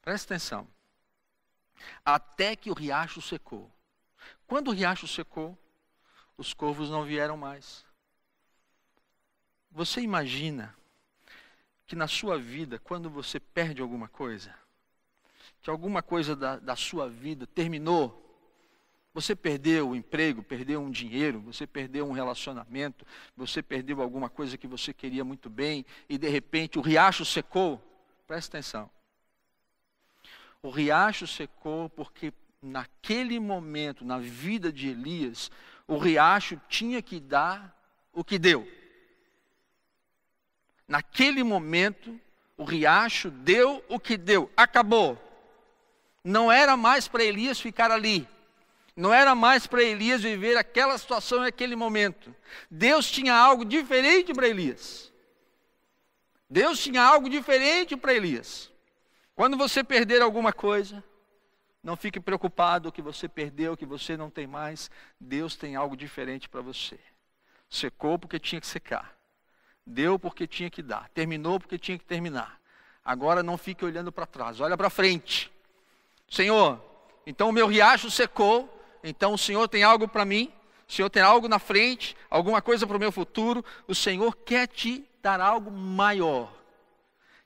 Presta 0.00 0.32
atenção 0.32 0.66
até 2.04 2.56
que 2.56 2.70
o 2.70 2.74
riacho 2.74 3.20
secou. 3.20 3.70
Quando 4.46 4.68
o 4.68 4.72
riacho 4.72 5.06
secou, 5.06 5.56
os 6.36 6.52
corvos 6.52 6.90
não 6.90 7.04
vieram 7.04 7.36
mais. 7.36 7.84
Você 9.70 10.00
imagina 10.00 10.74
que 11.86 11.94
na 11.94 12.08
sua 12.08 12.38
vida, 12.38 12.78
quando 12.78 13.08
você 13.08 13.38
perde 13.38 13.80
alguma 13.80 14.08
coisa, 14.08 14.54
que 15.62 15.70
alguma 15.70 16.02
coisa 16.02 16.34
da, 16.34 16.56
da 16.56 16.76
sua 16.76 17.08
vida 17.08 17.46
terminou, 17.46 18.22
você 19.14 19.34
perdeu 19.34 19.90
o 19.90 19.96
emprego, 19.96 20.42
perdeu 20.42 20.82
um 20.82 20.90
dinheiro, 20.90 21.40
você 21.40 21.66
perdeu 21.66 22.06
um 22.06 22.12
relacionamento, 22.12 23.06
você 23.34 23.62
perdeu 23.62 24.02
alguma 24.02 24.28
coisa 24.28 24.58
que 24.58 24.66
você 24.66 24.92
queria 24.92 25.24
muito 25.24 25.48
bem 25.48 25.86
e 26.06 26.18
de 26.18 26.28
repente 26.28 26.78
o 26.78 26.82
riacho 26.82 27.24
secou. 27.24 27.82
Presta 28.26 28.58
atenção. 28.58 28.90
O 30.62 30.68
riacho 30.68 31.26
secou 31.26 31.88
porque 31.88 32.32
naquele 32.60 33.40
momento, 33.40 34.04
na 34.04 34.18
vida 34.18 34.72
de 34.72 34.88
Elias, 34.88 35.50
o 35.86 35.96
riacho 35.96 36.60
tinha 36.68 37.00
que 37.00 37.18
dar 37.18 37.74
o 38.12 38.24
que 38.24 38.38
deu. 38.38 38.68
Naquele 40.88 41.42
momento, 41.42 42.18
o 42.56 42.64
riacho 42.64 43.30
deu 43.30 43.84
o 43.88 43.98
que 43.98 44.16
deu, 44.16 44.50
acabou. 44.56 45.18
Não 46.22 46.50
era 46.50 46.76
mais 46.76 47.06
para 47.08 47.24
Elias 47.24 47.60
ficar 47.60 47.90
ali. 47.90 48.26
Não 48.96 49.12
era 49.12 49.34
mais 49.34 49.66
para 49.66 49.82
Elias 49.82 50.22
viver 50.22 50.56
aquela 50.56 50.96
situação 50.96 51.40
naquele 51.40 51.76
momento. 51.76 52.34
Deus 52.70 53.10
tinha 53.10 53.34
algo 53.34 53.64
diferente 53.64 54.32
para 54.32 54.48
Elias. 54.48 55.12
Deus 56.48 56.82
tinha 56.82 57.02
algo 57.02 57.28
diferente 57.28 57.96
para 57.96 58.14
Elias. 58.14 58.72
Quando 59.34 59.56
você 59.56 59.84
perder 59.84 60.22
alguma 60.22 60.52
coisa, 60.52 61.04
não 61.82 61.94
fique 61.94 62.18
preocupado 62.18 62.90
que 62.90 63.02
você 63.02 63.28
perdeu, 63.28 63.76
que 63.76 63.84
você 63.84 64.16
não 64.16 64.30
tem 64.30 64.46
mais. 64.46 64.90
Deus 65.20 65.54
tem 65.56 65.76
algo 65.76 65.96
diferente 65.96 66.48
para 66.48 66.62
você. 66.62 66.98
Secou 67.68 68.18
porque 68.18 68.38
tinha 68.38 68.60
que 68.60 68.66
secar. 68.66 69.15
Deu 69.86 70.18
porque 70.18 70.46
tinha 70.46 70.68
que 70.68 70.82
dar, 70.82 71.08
terminou 71.10 71.60
porque 71.60 71.78
tinha 71.78 71.96
que 71.96 72.04
terminar. 72.04 72.60
Agora 73.04 73.42
não 73.42 73.56
fique 73.56 73.84
olhando 73.84 74.10
para 74.10 74.26
trás, 74.26 74.60
olha 74.60 74.76
para 74.76 74.90
frente. 74.90 75.52
Senhor, 76.28 76.82
então 77.24 77.48
o 77.48 77.52
meu 77.52 77.68
riacho 77.68 78.10
secou, 78.10 78.68
então 79.04 79.34
o 79.34 79.38
Senhor 79.38 79.68
tem 79.68 79.84
algo 79.84 80.08
para 80.08 80.24
mim, 80.24 80.52
o 80.88 80.92
Senhor 80.92 81.08
tem 81.08 81.22
algo 81.22 81.46
na 81.46 81.60
frente, 81.60 82.16
alguma 82.28 82.60
coisa 82.60 82.86
para 82.86 82.96
o 82.96 83.00
meu 83.00 83.12
futuro, 83.12 83.64
o 83.86 83.94
Senhor 83.94 84.36
quer 84.36 84.66
te 84.66 85.04
dar 85.22 85.40
algo 85.40 85.70
maior. 85.70 86.52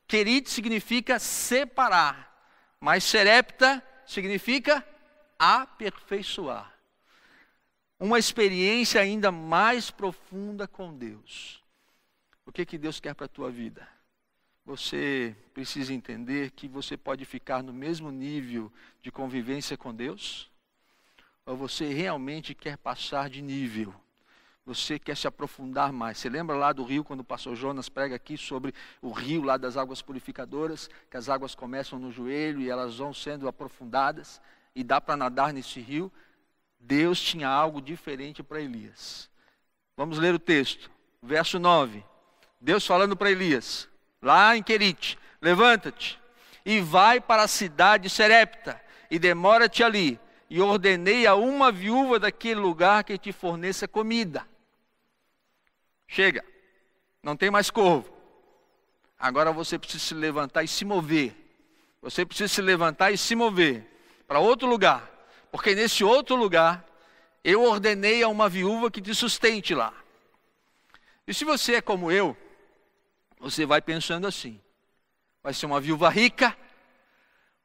Querid 0.07 0.49
significa 0.49 1.19
separar, 1.19 2.45
mas 2.81 3.05
serepta 3.05 3.83
significa 4.07 4.85
aperfeiçoar. 5.39 6.75
Uma 7.99 8.19
experiência 8.19 9.01
ainda 9.01 9.31
mais 9.31 9.91
profunda 9.91 10.67
com 10.67 10.97
Deus. 10.97 11.63
O 12.51 12.53
que, 12.53 12.67
que 12.67 12.77
Deus 12.77 12.99
quer 12.99 13.15
para 13.15 13.27
a 13.27 13.29
tua 13.29 13.49
vida? 13.49 13.87
Você 14.65 15.37
precisa 15.55 15.95
entender 15.95 16.51
que 16.51 16.67
você 16.67 16.97
pode 16.97 17.25
ficar 17.25 17.63
no 17.63 17.73
mesmo 17.73 18.11
nível 18.11 18.73
de 19.01 19.13
convivência 19.13 19.77
com 19.77 19.95
Deus? 19.95 20.51
Ou 21.47 21.57
você 21.57 21.93
realmente 21.95 22.53
quer 22.53 22.77
passar 22.77 23.31
de 23.31 23.41
nível? 23.41 23.95
Você 24.67 24.99
quer 24.99 25.17
se 25.17 25.29
aprofundar 25.29 25.93
mais? 25.93 26.19
Você 26.19 26.29
lembra 26.29 26.57
lá 26.57 26.73
do 26.73 26.83
rio, 26.83 27.05
quando 27.05 27.21
o 27.21 27.25
pastor 27.25 27.55
Jonas 27.55 27.89
prega 27.89 28.17
aqui 28.17 28.37
sobre 28.37 28.75
o 29.01 29.13
rio 29.13 29.45
lá 29.45 29.57
das 29.57 29.77
águas 29.77 30.03
purificadoras, 30.03 30.91
que 31.09 31.17
as 31.17 31.29
águas 31.29 31.55
começam 31.55 32.01
no 32.01 32.11
joelho 32.11 32.61
e 32.61 32.69
elas 32.69 32.99
vão 32.99 33.15
sendo 33.15 33.47
aprofundadas? 33.47 34.43
e 34.75 34.85
dá 34.85 35.01
para 35.01 35.17
nadar 35.17 35.53
nesse 35.53 35.81
rio, 35.81 36.11
Deus 36.79 37.21
tinha 37.21 37.49
algo 37.49 37.81
diferente 37.81 38.43
para 38.43 38.61
Elias. 38.61 39.31
Vamos 39.97 40.19
ler 40.19 40.35
o 40.35 40.39
texto, 40.39 40.91
verso 41.23 41.59
9. 41.59 42.10
Deus 42.61 42.87
falando 42.87 43.17
para 43.17 43.31
Elias, 43.31 43.89
lá 44.21 44.57
em 44.57 44.63
Querite: 44.63 45.19
Levanta-te 45.41 46.21
e 46.65 46.81
vai 46.81 47.21
para 47.21 47.43
a 47.43 47.49
cidade 47.49 48.05
de 48.05 48.11
Serepta, 48.11 48.81
e 49.11 49.19
demora-te 49.19 49.83
ali, 49.83 50.21
e 50.49 50.61
ordenei 50.61 51.27
a 51.27 51.35
uma 51.35 51.73
viúva 51.73 52.19
daquele 52.19 52.61
lugar 52.61 53.03
que 53.03 53.17
te 53.17 53.33
forneça 53.33 53.89
comida. 53.89 54.47
Chega, 56.07 56.45
não 57.23 57.37
tem 57.37 57.51
mais 57.51 57.71
corvo. 57.71 58.13
Agora 59.19 59.53
você 59.53 59.79
precisa 59.79 60.05
se 60.05 60.15
levantar 60.15 60.63
e 60.63 60.69
se 60.69 60.85
mover. 60.85 61.35
Você 62.03 62.25
precisa 62.25 62.49
se 62.49 62.63
levantar 62.63 63.11
e 63.11 63.19
se 63.19 63.35
mover 63.35 63.87
para 64.27 64.39
outro 64.39 64.69
lugar, 64.69 65.09
porque 65.51 65.75
nesse 65.75 66.03
outro 66.03 66.35
lugar 66.37 66.85
eu 67.45 67.63
ordenei 67.63 68.23
a 68.23 68.29
uma 68.29 68.49
viúva 68.49 68.91
que 68.91 69.01
te 69.01 69.15
sustente 69.15 69.75
lá. 69.75 69.93
E 71.27 71.35
se 71.35 71.45
você 71.45 71.75
é 71.75 71.81
como 71.81 72.11
eu, 72.11 72.37
você 73.41 73.65
vai 73.65 73.81
pensando 73.81 74.27
assim: 74.27 74.61
vai 75.43 75.55
ser 75.55 75.67
uma 75.67 75.81
viúva 75.81 76.11
rica, 76.11 76.57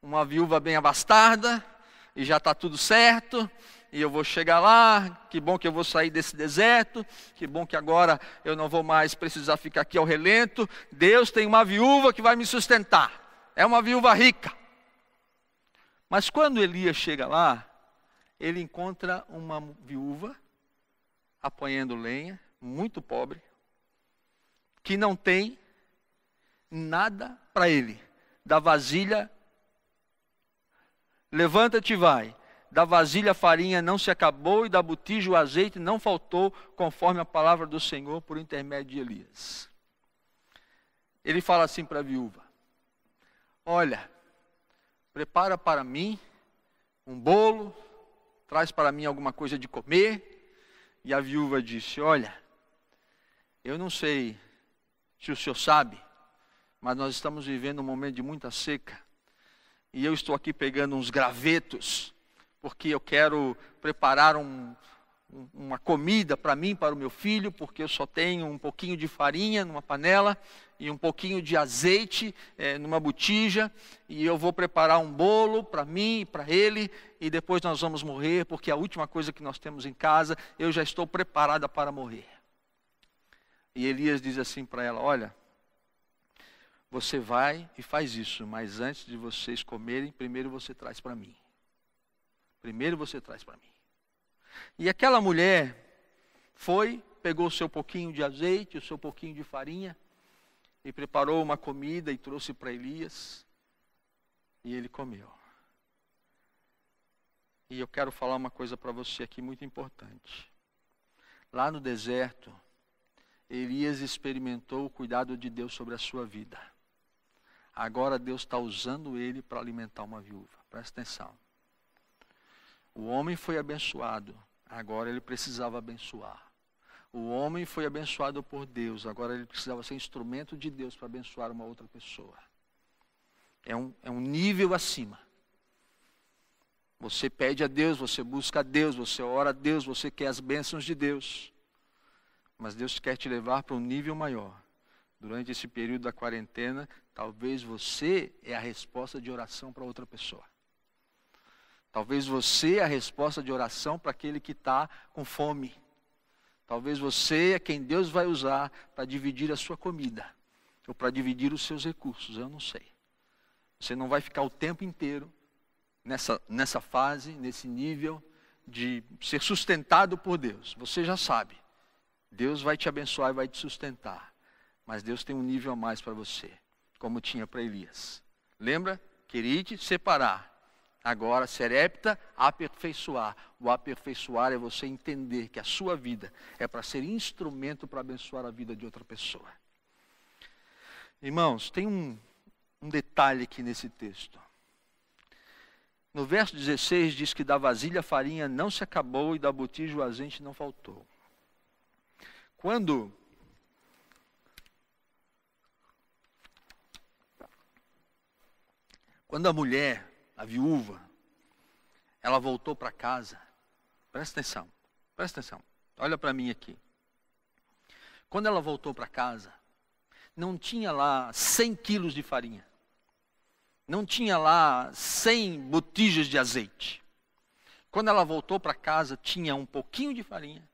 uma 0.00 0.24
viúva 0.24 0.58
bem 0.58 0.74
abastada, 0.74 1.64
e 2.14 2.24
já 2.24 2.38
está 2.38 2.54
tudo 2.54 2.78
certo, 2.78 3.48
e 3.92 4.00
eu 4.00 4.08
vou 4.08 4.24
chegar 4.24 4.58
lá, 4.58 5.26
que 5.30 5.38
bom 5.38 5.58
que 5.58 5.68
eu 5.68 5.72
vou 5.72 5.84
sair 5.84 6.10
desse 6.10 6.34
deserto, 6.34 7.04
que 7.34 7.46
bom 7.46 7.66
que 7.66 7.76
agora 7.76 8.18
eu 8.44 8.56
não 8.56 8.68
vou 8.68 8.82
mais 8.82 9.14
precisar 9.14 9.58
ficar 9.58 9.82
aqui 9.82 9.98
ao 9.98 10.04
relento. 10.04 10.68
Deus 10.90 11.30
tem 11.30 11.46
uma 11.46 11.64
viúva 11.64 12.12
que 12.12 12.22
vai 12.22 12.34
me 12.34 12.46
sustentar, 12.46 13.52
é 13.54 13.64
uma 13.64 13.82
viúva 13.82 14.14
rica. 14.14 14.52
Mas 16.08 16.30
quando 16.30 16.62
Elias 16.62 16.96
chega 16.96 17.26
lá, 17.26 17.68
ele 18.38 18.60
encontra 18.60 19.24
uma 19.28 19.60
viúva 19.84 20.36
apanhando 21.42 21.94
lenha, 21.96 22.40
muito 22.60 23.02
pobre, 23.02 23.42
que 24.82 24.96
não 24.96 25.16
tem 25.16 25.58
nada 26.70 27.38
para 27.52 27.68
ele. 27.68 28.00
Da 28.44 28.58
vasilha, 28.58 29.30
levanta-te 31.30 31.92
e 31.92 31.96
vai. 31.96 32.34
Da 32.70 32.84
vasilha 32.84 33.30
a 33.30 33.34
farinha 33.34 33.80
não 33.80 33.96
se 33.96 34.10
acabou 34.10 34.66
e 34.66 34.68
da 34.68 34.82
botija 34.82 35.30
o 35.30 35.36
azeite 35.36 35.78
não 35.78 35.98
faltou, 35.98 36.50
conforme 36.74 37.20
a 37.20 37.24
palavra 37.24 37.66
do 37.66 37.80
Senhor 37.80 38.20
por 38.20 38.38
intermédio 38.38 38.92
de 38.92 39.00
Elias. 39.00 39.70
Ele 41.24 41.40
fala 41.40 41.64
assim 41.64 41.84
para 41.84 42.00
a 42.00 42.02
viúva: 42.02 42.42
Olha, 43.64 44.08
prepara 45.12 45.56
para 45.56 45.82
mim 45.82 46.18
um 47.06 47.18
bolo, 47.18 47.74
traz 48.46 48.70
para 48.70 48.92
mim 48.92 49.04
alguma 49.04 49.32
coisa 49.32 49.58
de 49.58 49.66
comer. 49.66 50.34
E 51.04 51.14
a 51.14 51.20
viúva 51.20 51.62
disse: 51.62 52.00
Olha, 52.00 52.36
eu 53.64 53.78
não 53.78 53.88
sei 53.88 54.38
se 55.18 55.32
o 55.32 55.36
senhor 55.36 55.56
sabe, 55.56 56.00
mas 56.80 56.96
nós 56.96 57.14
estamos 57.14 57.46
vivendo 57.46 57.80
um 57.80 57.84
momento 57.84 58.14
de 58.16 58.22
muita 58.22 58.50
seca. 58.50 58.98
E 59.92 60.04
eu 60.04 60.12
estou 60.12 60.34
aqui 60.34 60.52
pegando 60.52 60.96
uns 60.96 61.10
gravetos, 61.10 62.14
porque 62.60 62.88
eu 62.88 63.00
quero 63.00 63.56
preparar 63.80 64.36
um, 64.36 64.74
uma 65.52 65.78
comida 65.78 66.36
para 66.36 66.54
mim, 66.54 66.74
para 66.74 66.94
o 66.94 66.98
meu 66.98 67.10
filho, 67.10 67.50
porque 67.50 67.82
eu 67.82 67.88
só 67.88 68.06
tenho 68.06 68.46
um 68.46 68.58
pouquinho 68.58 68.96
de 68.96 69.08
farinha 69.08 69.64
numa 69.64 69.82
panela 69.82 70.36
e 70.78 70.90
um 70.90 70.96
pouquinho 70.96 71.40
de 71.40 71.56
azeite 71.56 72.34
é, 72.58 72.76
numa 72.78 73.00
botija, 73.00 73.72
e 74.08 74.24
eu 74.24 74.36
vou 74.36 74.52
preparar 74.52 74.98
um 74.98 75.10
bolo 75.10 75.64
para 75.64 75.84
mim 75.84 76.20
e 76.20 76.26
para 76.26 76.48
ele, 76.48 76.90
e 77.20 77.30
depois 77.30 77.62
nós 77.62 77.80
vamos 77.80 78.02
morrer, 78.02 78.44
porque 78.44 78.70
a 78.70 78.76
última 78.76 79.08
coisa 79.08 79.32
que 79.32 79.42
nós 79.42 79.58
temos 79.58 79.86
em 79.86 79.94
casa, 79.94 80.36
eu 80.58 80.70
já 80.70 80.82
estou 80.82 81.06
preparada 81.06 81.68
para 81.68 81.90
morrer. 81.90 82.26
E 83.74 83.86
Elias 83.86 84.20
diz 84.20 84.38
assim 84.38 84.64
para 84.64 84.82
ela: 84.82 85.00
Olha, 85.00 85.34
você 86.96 87.18
vai 87.18 87.68
e 87.76 87.82
faz 87.82 88.14
isso, 88.14 88.46
mas 88.46 88.80
antes 88.80 89.04
de 89.04 89.18
vocês 89.18 89.62
comerem, 89.62 90.10
primeiro 90.10 90.48
você 90.48 90.72
traz 90.72 90.98
para 90.98 91.14
mim. 91.14 91.36
Primeiro 92.62 92.96
você 92.96 93.20
traz 93.20 93.44
para 93.44 93.54
mim. 93.58 93.74
E 94.78 94.88
aquela 94.88 95.20
mulher 95.20 95.76
foi, 96.54 97.04
pegou 97.22 97.48
o 97.48 97.50
seu 97.50 97.68
pouquinho 97.68 98.14
de 98.14 98.22
azeite, 98.22 98.78
o 98.78 98.80
seu 98.80 98.96
pouquinho 98.96 99.34
de 99.34 99.44
farinha, 99.44 99.94
e 100.82 100.90
preparou 100.90 101.42
uma 101.42 101.58
comida 101.58 102.10
e 102.10 102.16
trouxe 102.16 102.54
para 102.54 102.72
Elias, 102.72 103.44
e 104.64 104.74
ele 104.74 104.88
comeu. 104.88 105.30
E 107.68 107.78
eu 107.78 107.86
quero 107.86 108.10
falar 108.10 108.36
uma 108.36 108.50
coisa 108.50 108.74
para 108.74 108.90
você 108.90 109.24
aqui 109.24 109.42
muito 109.42 109.66
importante. 109.66 110.50
Lá 111.52 111.70
no 111.70 111.78
deserto, 111.78 112.50
Elias 113.50 114.00
experimentou 114.00 114.86
o 114.86 114.90
cuidado 114.90 115.36
de 115.36 115.50
Deus 115.50 115.74
sobre 115.74 115.94
a 115.94 115.98
sua 115.98 116.24
vida. 116.24 116.58
Agora 117.76 118.18
Deus 118.18 118.40
está 118.40 118.56
usando 118.56 119.18
ele 119.18 119.42
para 119.42 119.60
alimentar 119.60 120.02
uma 120.02 120.18
viúva. 120.18 120.48
Presta 120.70 121.02
atenção. 121.02 121.30
O 122.94 123.04
homem 123.04 123.36
foi 123.36 123.58
abençoado, 123.58 124.34
agora 124.64 125.10
ele 125.10 125.20
precisava 125.20 125.76
abençoar. 125.76 126.42
O 127.12 127.28
homem 127.28 127.66
foi 127.66 127.84
abençoado 127.84 128.42
por 128.42 128.64
Deus, 128.64 129.06
agora 129.06 129.34
ele 129.34 129.44
precisava 129.44 129.82
ser 129.82 129.94
instrumento 129.94 130.56
de 130.56 130.70
Deus 130.70 130.96
para 130.96 131.04
abençoar 131.04 131.52
uma 131.52 131.64
outra 131.64 131.86
pessoa. 131.88 132.34
É 133.62 133.76
um, 133.76 133.92
é 134.02 134.10
um 134.10 134.20
nível 134.20 134.72
acima. 134.72 135.18
Você 136.98 137.28
pede 137.28 137.62
a 137.62 137.66
Deus, 137.66 137.98
você 137.98 138.22
busca 138.22 138.60
a 138.60 138.62
Deus, 138.62 138.96
você 138.96 139.22
ora 139.22 139.50
a 139.50 139.52
Deus, 139.52 139.84
você 139.84 140.10
quer 140.10 140.28
as 140.28 140.40
bênçãos 140.40 140.82
de 140.82 140.94
Deus. 140.94 141.52
Mas 142.56 142.74
Deus 142.74 142.98
quer 142.98 143.18
te 143.18 143.28
levar 143.28 143.62
para 143.62 143.76
um 143.76 143.80
nível 143.80 144.14
maior. 144.14 144.65
Durante 145.26 145.50
esse 145.50 145.66
período 145.66 146.02
da 146.02 146.12
quarentena, 146.12 146.88
talvez 147.12 147.60
você 147.60 148.32
é 148.44 148.54
a 148.54 148.60
resposta 148.60 149.20
de 149.20 149.28
oração 149.28 149.72
para 149.72 149.82
outra 149.82 150.06
pessoa. 150.06 150.44
Talvez 151.90 152.28
você 152.28 152.76
é 152.76 152.84
a 152.84 152.86
resposta 152.86 153.42
de 153.42 153.50
oração 153.50 153.98
para 153.98 154.12
aquele 154.12 154.38
que 154.38 154.52
está 154.52 154.88
com 155.12 155.24
fome. 155.24 155.74
Talvez 156.64 157.00
você 157.00 157.54
é 157.54 157.58
quem 157.58 157.82
Deus 157.82 158.08
vai 158.08 158.24
usar 158.24 158.70
para 158.94 159.04
dividir 159.04 159.50
a 159.50 159.56
sua 159.56 159.76
comida, 159.76 160.24
ou 160.86 160.94
para 160.94 161.10
dividir 161.10 161.52
os 161.52 161.62
seus 161.62 161.84
recursos, 161.84 162.38
eu 162.38 162.48
não 162.48 162.60
sei. 162.60 162.86
Você 163.80 163.96
não 163.96 164.08
vai 164.08 164.20
ficar 164.20 164.42
o 164.42 164.50
tempo 164.50 164.84
inteiro 164.84 165.28
nessa, 166.04 166.40
nessa 166.48 166.80
fase, 166.80 167.32
nesse 167.32 167.66
nível 167.66 168.22
de 168.64 169.02
ser 169.20 169.42
sustentado 169.42 170.16
por 170.16 170.38
Deus. 170.38 170.76
Você 170.78 171.04
já 171.04 171.16
sabe. 171.16 171.56
Deus 172.30 172.62
vai 172.62 172.76
te 172.76 172.88
abençoar 172.88 173.30
e 173.30 173.34
vai 173.34 173.48
te 173.48 173.58
sustentar. 173.58 174.35
Mas 174.86 175.02
Deus 175.02 175.24
tem 175.24 175.34
um 175.34 175.42
nível 175.42 175.72
a 175.72 175.76
mais 175.76 176.00
para 176.00 176.14
você, 176.14 176.50
como 176.98 177.20
tinha 177.20 177.46
para 177.46 177.62
Elias. 177.62 178.22
Lembra? 178.58 179.00
Queria 179.26 179.76
separar 179.76 180.56
Agora, 181.06 181.46
serepta, 181.46 182.18
aperfeiçoar. 182.36 183.36
O 183.60 183.70
aperfeiçoar 183.70 184.52
é 184.52 184.58
você 184.58 184.86
entender 184.86 185.46
que 185.46 185.60
a 185.60 185.62
sua 185.62 185.94
vida 185.94 186.32
é 186.58 186.66
para 186.66 186.82
ser 186.82 187.04
instrumento 187.04 187.86
para 187.86 188.00
abençoar 188.00 188.44
a 188.44 188.50
vida 188.50 188.74
de 188.74 188.84
outra 188.84 189.04
pessoa. 189.04 189.48
Irmãos, 191.22 191.70
tem 191.70 191.86
um, 191.86 192.18
um 192.82 192.88
detalhe 192.88 193.44
aqui 193.44 193.62
nesse 193.62 193.88
texto. 193.88 194.36
No 196.12 196.26
verso 196.26 196.56
16 196.56 197.14
diz 197.14 197.32
que 197.32 197.44
da 197.44 197.56
vasilha 197.56 198.00
a 198.00 198.02
farinha 198.02 198.48
não 198.48 198.68
se 198.68 198.82
acabou 198.82 199.36
e 199.36 199.38
da 199.38 199.52
botija 199.52 199.96
o 199.96 200.02
azeite 200.02 200.42
não 200.42 200.52
faltou. 200.52 201.06
Quando 202.56 203.14
Quando 209.36 209.50
a 209.50 209.52
mulher, 209.52 210.10
a 210.34 210.46
viúva, 210.46 210.98
ela 212.22 212.38
voltou 212.38 212.74
para 212.74 212.90
casa, 212.90 213.38
presta 214.10 214.40
atenção, 214.40 214.66
presta 215.14 215.40
atenção, 215.40 215.62
olha 215.98 216.16
para 216.16 216.32
mim 216.32 216.48
aqui. 216.48 216.74
Quando 218.30 218.46
ela 218.46 218.62
voltou 218.62 218.94
para 218.94 219.06
casa, 219.06 219.52
não 220.34 220.56
tinha 220.56 220.90
lá 220.90 221.30
100 221.34 221.76
quilos 221.76 222.14
de 222.14 222.22
farinha, 222.22 222.66
não 223.86 224.06
tinha 224.06 224.38
lá 224.38 224.90
100 224.94 225.68
botijas 225.68 226.28
de 226.28 226.38
azeite. 226.38 227.04
Quando 227.90 228.08
ela 228.08 228.24
voltou 228.24 228.58
para 228.58 228.72
casa, 228.72 229.18
tinha 229.18 229.54
um 229.54 229.66
pouquinho 229.66 230.14
de 230.14 230.22
farinha 230.22 230.66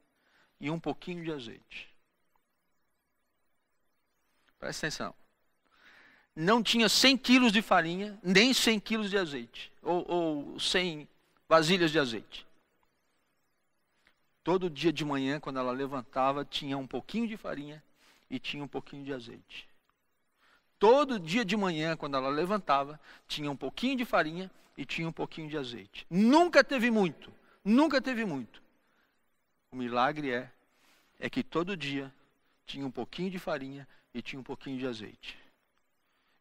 e 0.61 0.70
um 0.70 0.79
pouquinho 0.79 1.25
de 1.25 1.33
azeite. 1.33 1.92
Presta 4.57 4.87
atenção. 4.87 5.21
Não 6.35 6.62
tinha 6.62 6.88
100 6.88 7.16
quilos 7.18 7.53
de 7.53 7.61
farinha, 7.61 8.18
nem 8.23 8.55
100 8.55 8.81
quilos 8.81 9.11
de 9.11 9.18
azeite, 9.18 9.71
ou, 9.83 10.05
ou 10.09 10.61
100 10.61 11.07
vasilhas 11.49 11.90
de 11.90 11.99
azeite. 11.99 12.47
Todo 14.42 14.71
dia 14.71 14.92
de 14.92 15.05
manhã, 15.05 15.38
quando 15.38 15.59
ela 15.59 15.73
levantava, 15.73 16.45
tinha 16.45 16.77
um 16.77 16.87
pouquinho 16.87 17.29
de 17.29 17.37
farinha 17.37 17.83
e 18.31 18.38
tinha 18.38 18.64
um 18.64 18.68
pouquinho 18.68 19.05
de 19.05 19.12
azeite. 19.12 19.68
Todo 20.79 21.21
dia 21.21 21.45
de 21.45 21.57
manhã, 21.57 21.97
quando 21.97 22.16
ela 22.16 22.29
levantava, 22.29 22.99
tinha 23.29 23.51
um 23.51 23.57
pouquinho 23.57 23.97
de 23.97 24.05
farinha 24.05 24.51
e 24.77 24.85
tinha 24.85 25.09
um 25.09 25.12
pouquinho 25.12 25.49
de 25.49 25.57
azeite. 25.57 26.07
Nunca 26.11 26.64
teve 26.64 26.90
muito, 26.90 27.33
nunca 27.64 28.01
teve 28.01 28.25
muito. 28.25 28.61
O 29.71 29.77
milagre 29.77 30.31
é 30.31 30.51
é 31.23 31.31
que 31.31 31.45
todo 31.45 31.77
dia 31.77 32.12
tinha 32.66 32.85
um 32.85 32.90
pouquinho 32.90 33.31
de 33.31 33.38
farinha 33.38 33.87
e 34.12 34.21
tinha 34.21 34.40
um 34.40 34.42
pouquinho 34.42 34.77
de 34.77 34.87
azeite. 34.88 35.38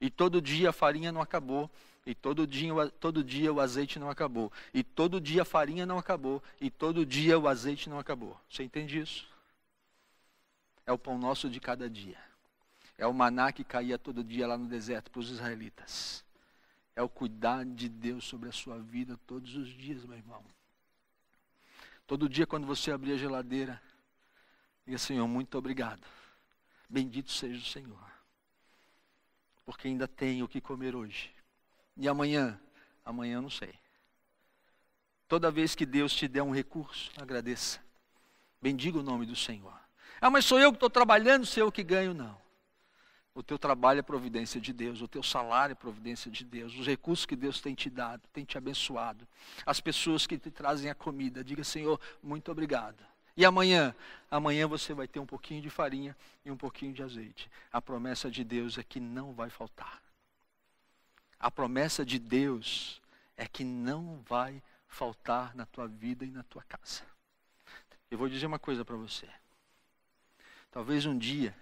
E 0.02 0.10
todo 0.10 0.42
dia 0.42 0.72
a 0.72 0.74
farinha 0.74 1.12
não 1.12 1.22
acabou 1.22 1.70
e 2.06 2.16
todo 2.16 2.48
dia, 2.48 2.74
todo 3.00 3.24
dia 3.24 3.54
o 3.54 3.60
azeite 3.60 4.00
não 4.00 4.10
acabou. 4.10 4.52
E 4.74 4.84
todo 4.84 5.22
dia 5.22 5.44
a 5.44 5.46
farinha 5.46 5.86
não 5.86 6.00
acabou. 6.00 6.42
E 6.60 6.70
todo 6.70 7.06
dia 7.06 7.38
o 7.38 7.48
azeite 7.48 7.90
não 7.90 8.00
acabou. 8.00 8.40
Você 8.50 8.64
entende 8.64 9.00
isso? 9.00 9.30
É 10.86 10.92
o 10.92 10.98
pão 10.98 11.18
nosso 11.18 11.50
de 11.50 11.60
cada 11.60 11.90
dia. 11.90 12.18
É 12.98 13.06
o 13.06 13.14
maná 13.14 13.52
que 13.52 13.64
caía 13.64 14.00
todo 14.00 14.24
dia 14.24 14.48
lá 14.48 14.58
no 14.58 14.68
deserto 14.68 15.12
para 15.12 15.20
os 15.20 15.30
israelitas. 15.30 16.24
É 16.96 17.02
o 17.02 17.10
cuidar 17.10 17.66
de 17.66 17.88
Deus 17.88 18.26
sobre 18.26 18.50
a 18.50 18.52
sua 18.52 18.80
vida 18.80 19.18
todos 19.28 19.56
os 19.56 19.70
dias, 19.70 20.04
meu 20.04 20.18
irmão. 20.18 20.44
Todo 22.08 22.28
dia, 22.28 22.46
quando 22.46 22.68
você 22.68 22.92
abrir 22.92 23.14
a 23.14 23.18
geladeira, 23.18 23.82
diga: 24.86 24.98
Senhor, 24.98 25.28
muito 25.28 25.58
obrigado. 25.58 26.06
Bendito 26.90 27.32
seja 27.32 27.60
o 27.60 27.66
Senhor. 27.66 28.11
Porque 29.66 29.88
ainda 29.88 30.08
tenho 30.08 30.46
o 30.46 30.48
que 30.48 30.60
comer 30.60 30.96
hoje. 30.96 31.32
E 31.98 32.08
amanhã? 32.08 32.60
Amanhã 33.06 33.36
eu 33.36 33.42
não 33.42 33.50
sei. 33.50 33.74
Toda 35.28 35.52
vez 35.52 35.76
que 35.76 35.86
Deus 35.86 36.14
te 36.14 36.28
der 36.28 36.44
um 36.44 36.52
recurso, 36.52 37.12
agradeça. 37.18 37.80
Bendiga 38.62 39.00
o 39.00 39.04
nome 39.04 39.26
do 39.26 39.36
Senhor. 39.36 39.80
Ah, 40.20 40.30
mas 40.30 40.46
sou 40.46 40.60
eu 40.60 40.72
que 40.72 40.78
estou 40.78 40.90
trabalhando, 40.90 41.46
sou 41.46 41.64
eu 41.64 41.72
que 41.72 41.84
ganho. 41.84 42.14
Não. 42.14 42.40
O 43.34 43.42
teu 43.42 43.58
trabalho 43.58 44.00
é 44.00 44.02
providência 44.02 44.60
de 44.60 44.74
Deus, 44.74 45.02
o 45.02 45.08
teu 45.08 45.24
salário 45.24 45.72
é 45.72 45.76
providência 45.76 46.30
de 46.30 46.44
Deus, 46.44 46.76
os 46.76 46.86
recursos 46.86 47.26
que 47.26 47.36
Deus 47.36 47.62
tem 47.62 47.74
te 47.74 47.90
dado, 47.90 48.28
tem 48.34 48.44
te 48.44 48.58
abençoado, 48.58 49.26
as 49.66 49.80
pessoas 49.80 50.28
que 50.28 50.38
te 50.38 50.52
trazem 50.52 50.92
a 50.92 50.96
comida, 50.96 51.42
diga 51.42 51.64
Senhor, 51.64 52.00
muito 52.22 52.52
obrigado. 52.52 53.11
E 53.42 53.46
amanhã, 53.46 53.96
amanhã 54.30 54.68
você 54.68 54.94
vai 54.94 55.08
ter 55.08 55.20
um 55.20 55.26
pouquinho 55.26 55.64
de 55.64 55.70
farinha 55.72 56.16
e 56.46 56.52
um 56.52 56.56
pouquinho 56.56 56.94
de 56.94 57.02
azeite. 57.02 57.50
A 57.74 57.82
promessa 57.82 58.30
de 58.30 58.44
Deus 58.44 58.78
é 58.78 58.84
que 58.84 59.00
não 59.00 59.34
vai 59.34 59.50
faltar. 59.50 60.00
A 61.40 61.50
promessa 61.50 62.06
de 62.06 62.20
Deus 62.20 63.02
é 63.36 63.48
que 63.48 63.64
não 63.64 64.22
vai 64.30 64.62
faltar 64.88 65.56
na 65.56 65.66
tua 65.66 65.88
vida 65.88 66.24
e 66.24 66.30
na 66.30 66.44
tua 66.44 66.62
casa. 66.62 67.02
Eu 68.12 68.18
vou 68.20 68.30
dizer 68.30 68.46
uma 68.46 68.60
coisa 68.60 68.86
para 68.86 68.96
você. 68.96 69.28
Talvez 70.70 71.08
um 71.08 71.18
dia 71.18 71.56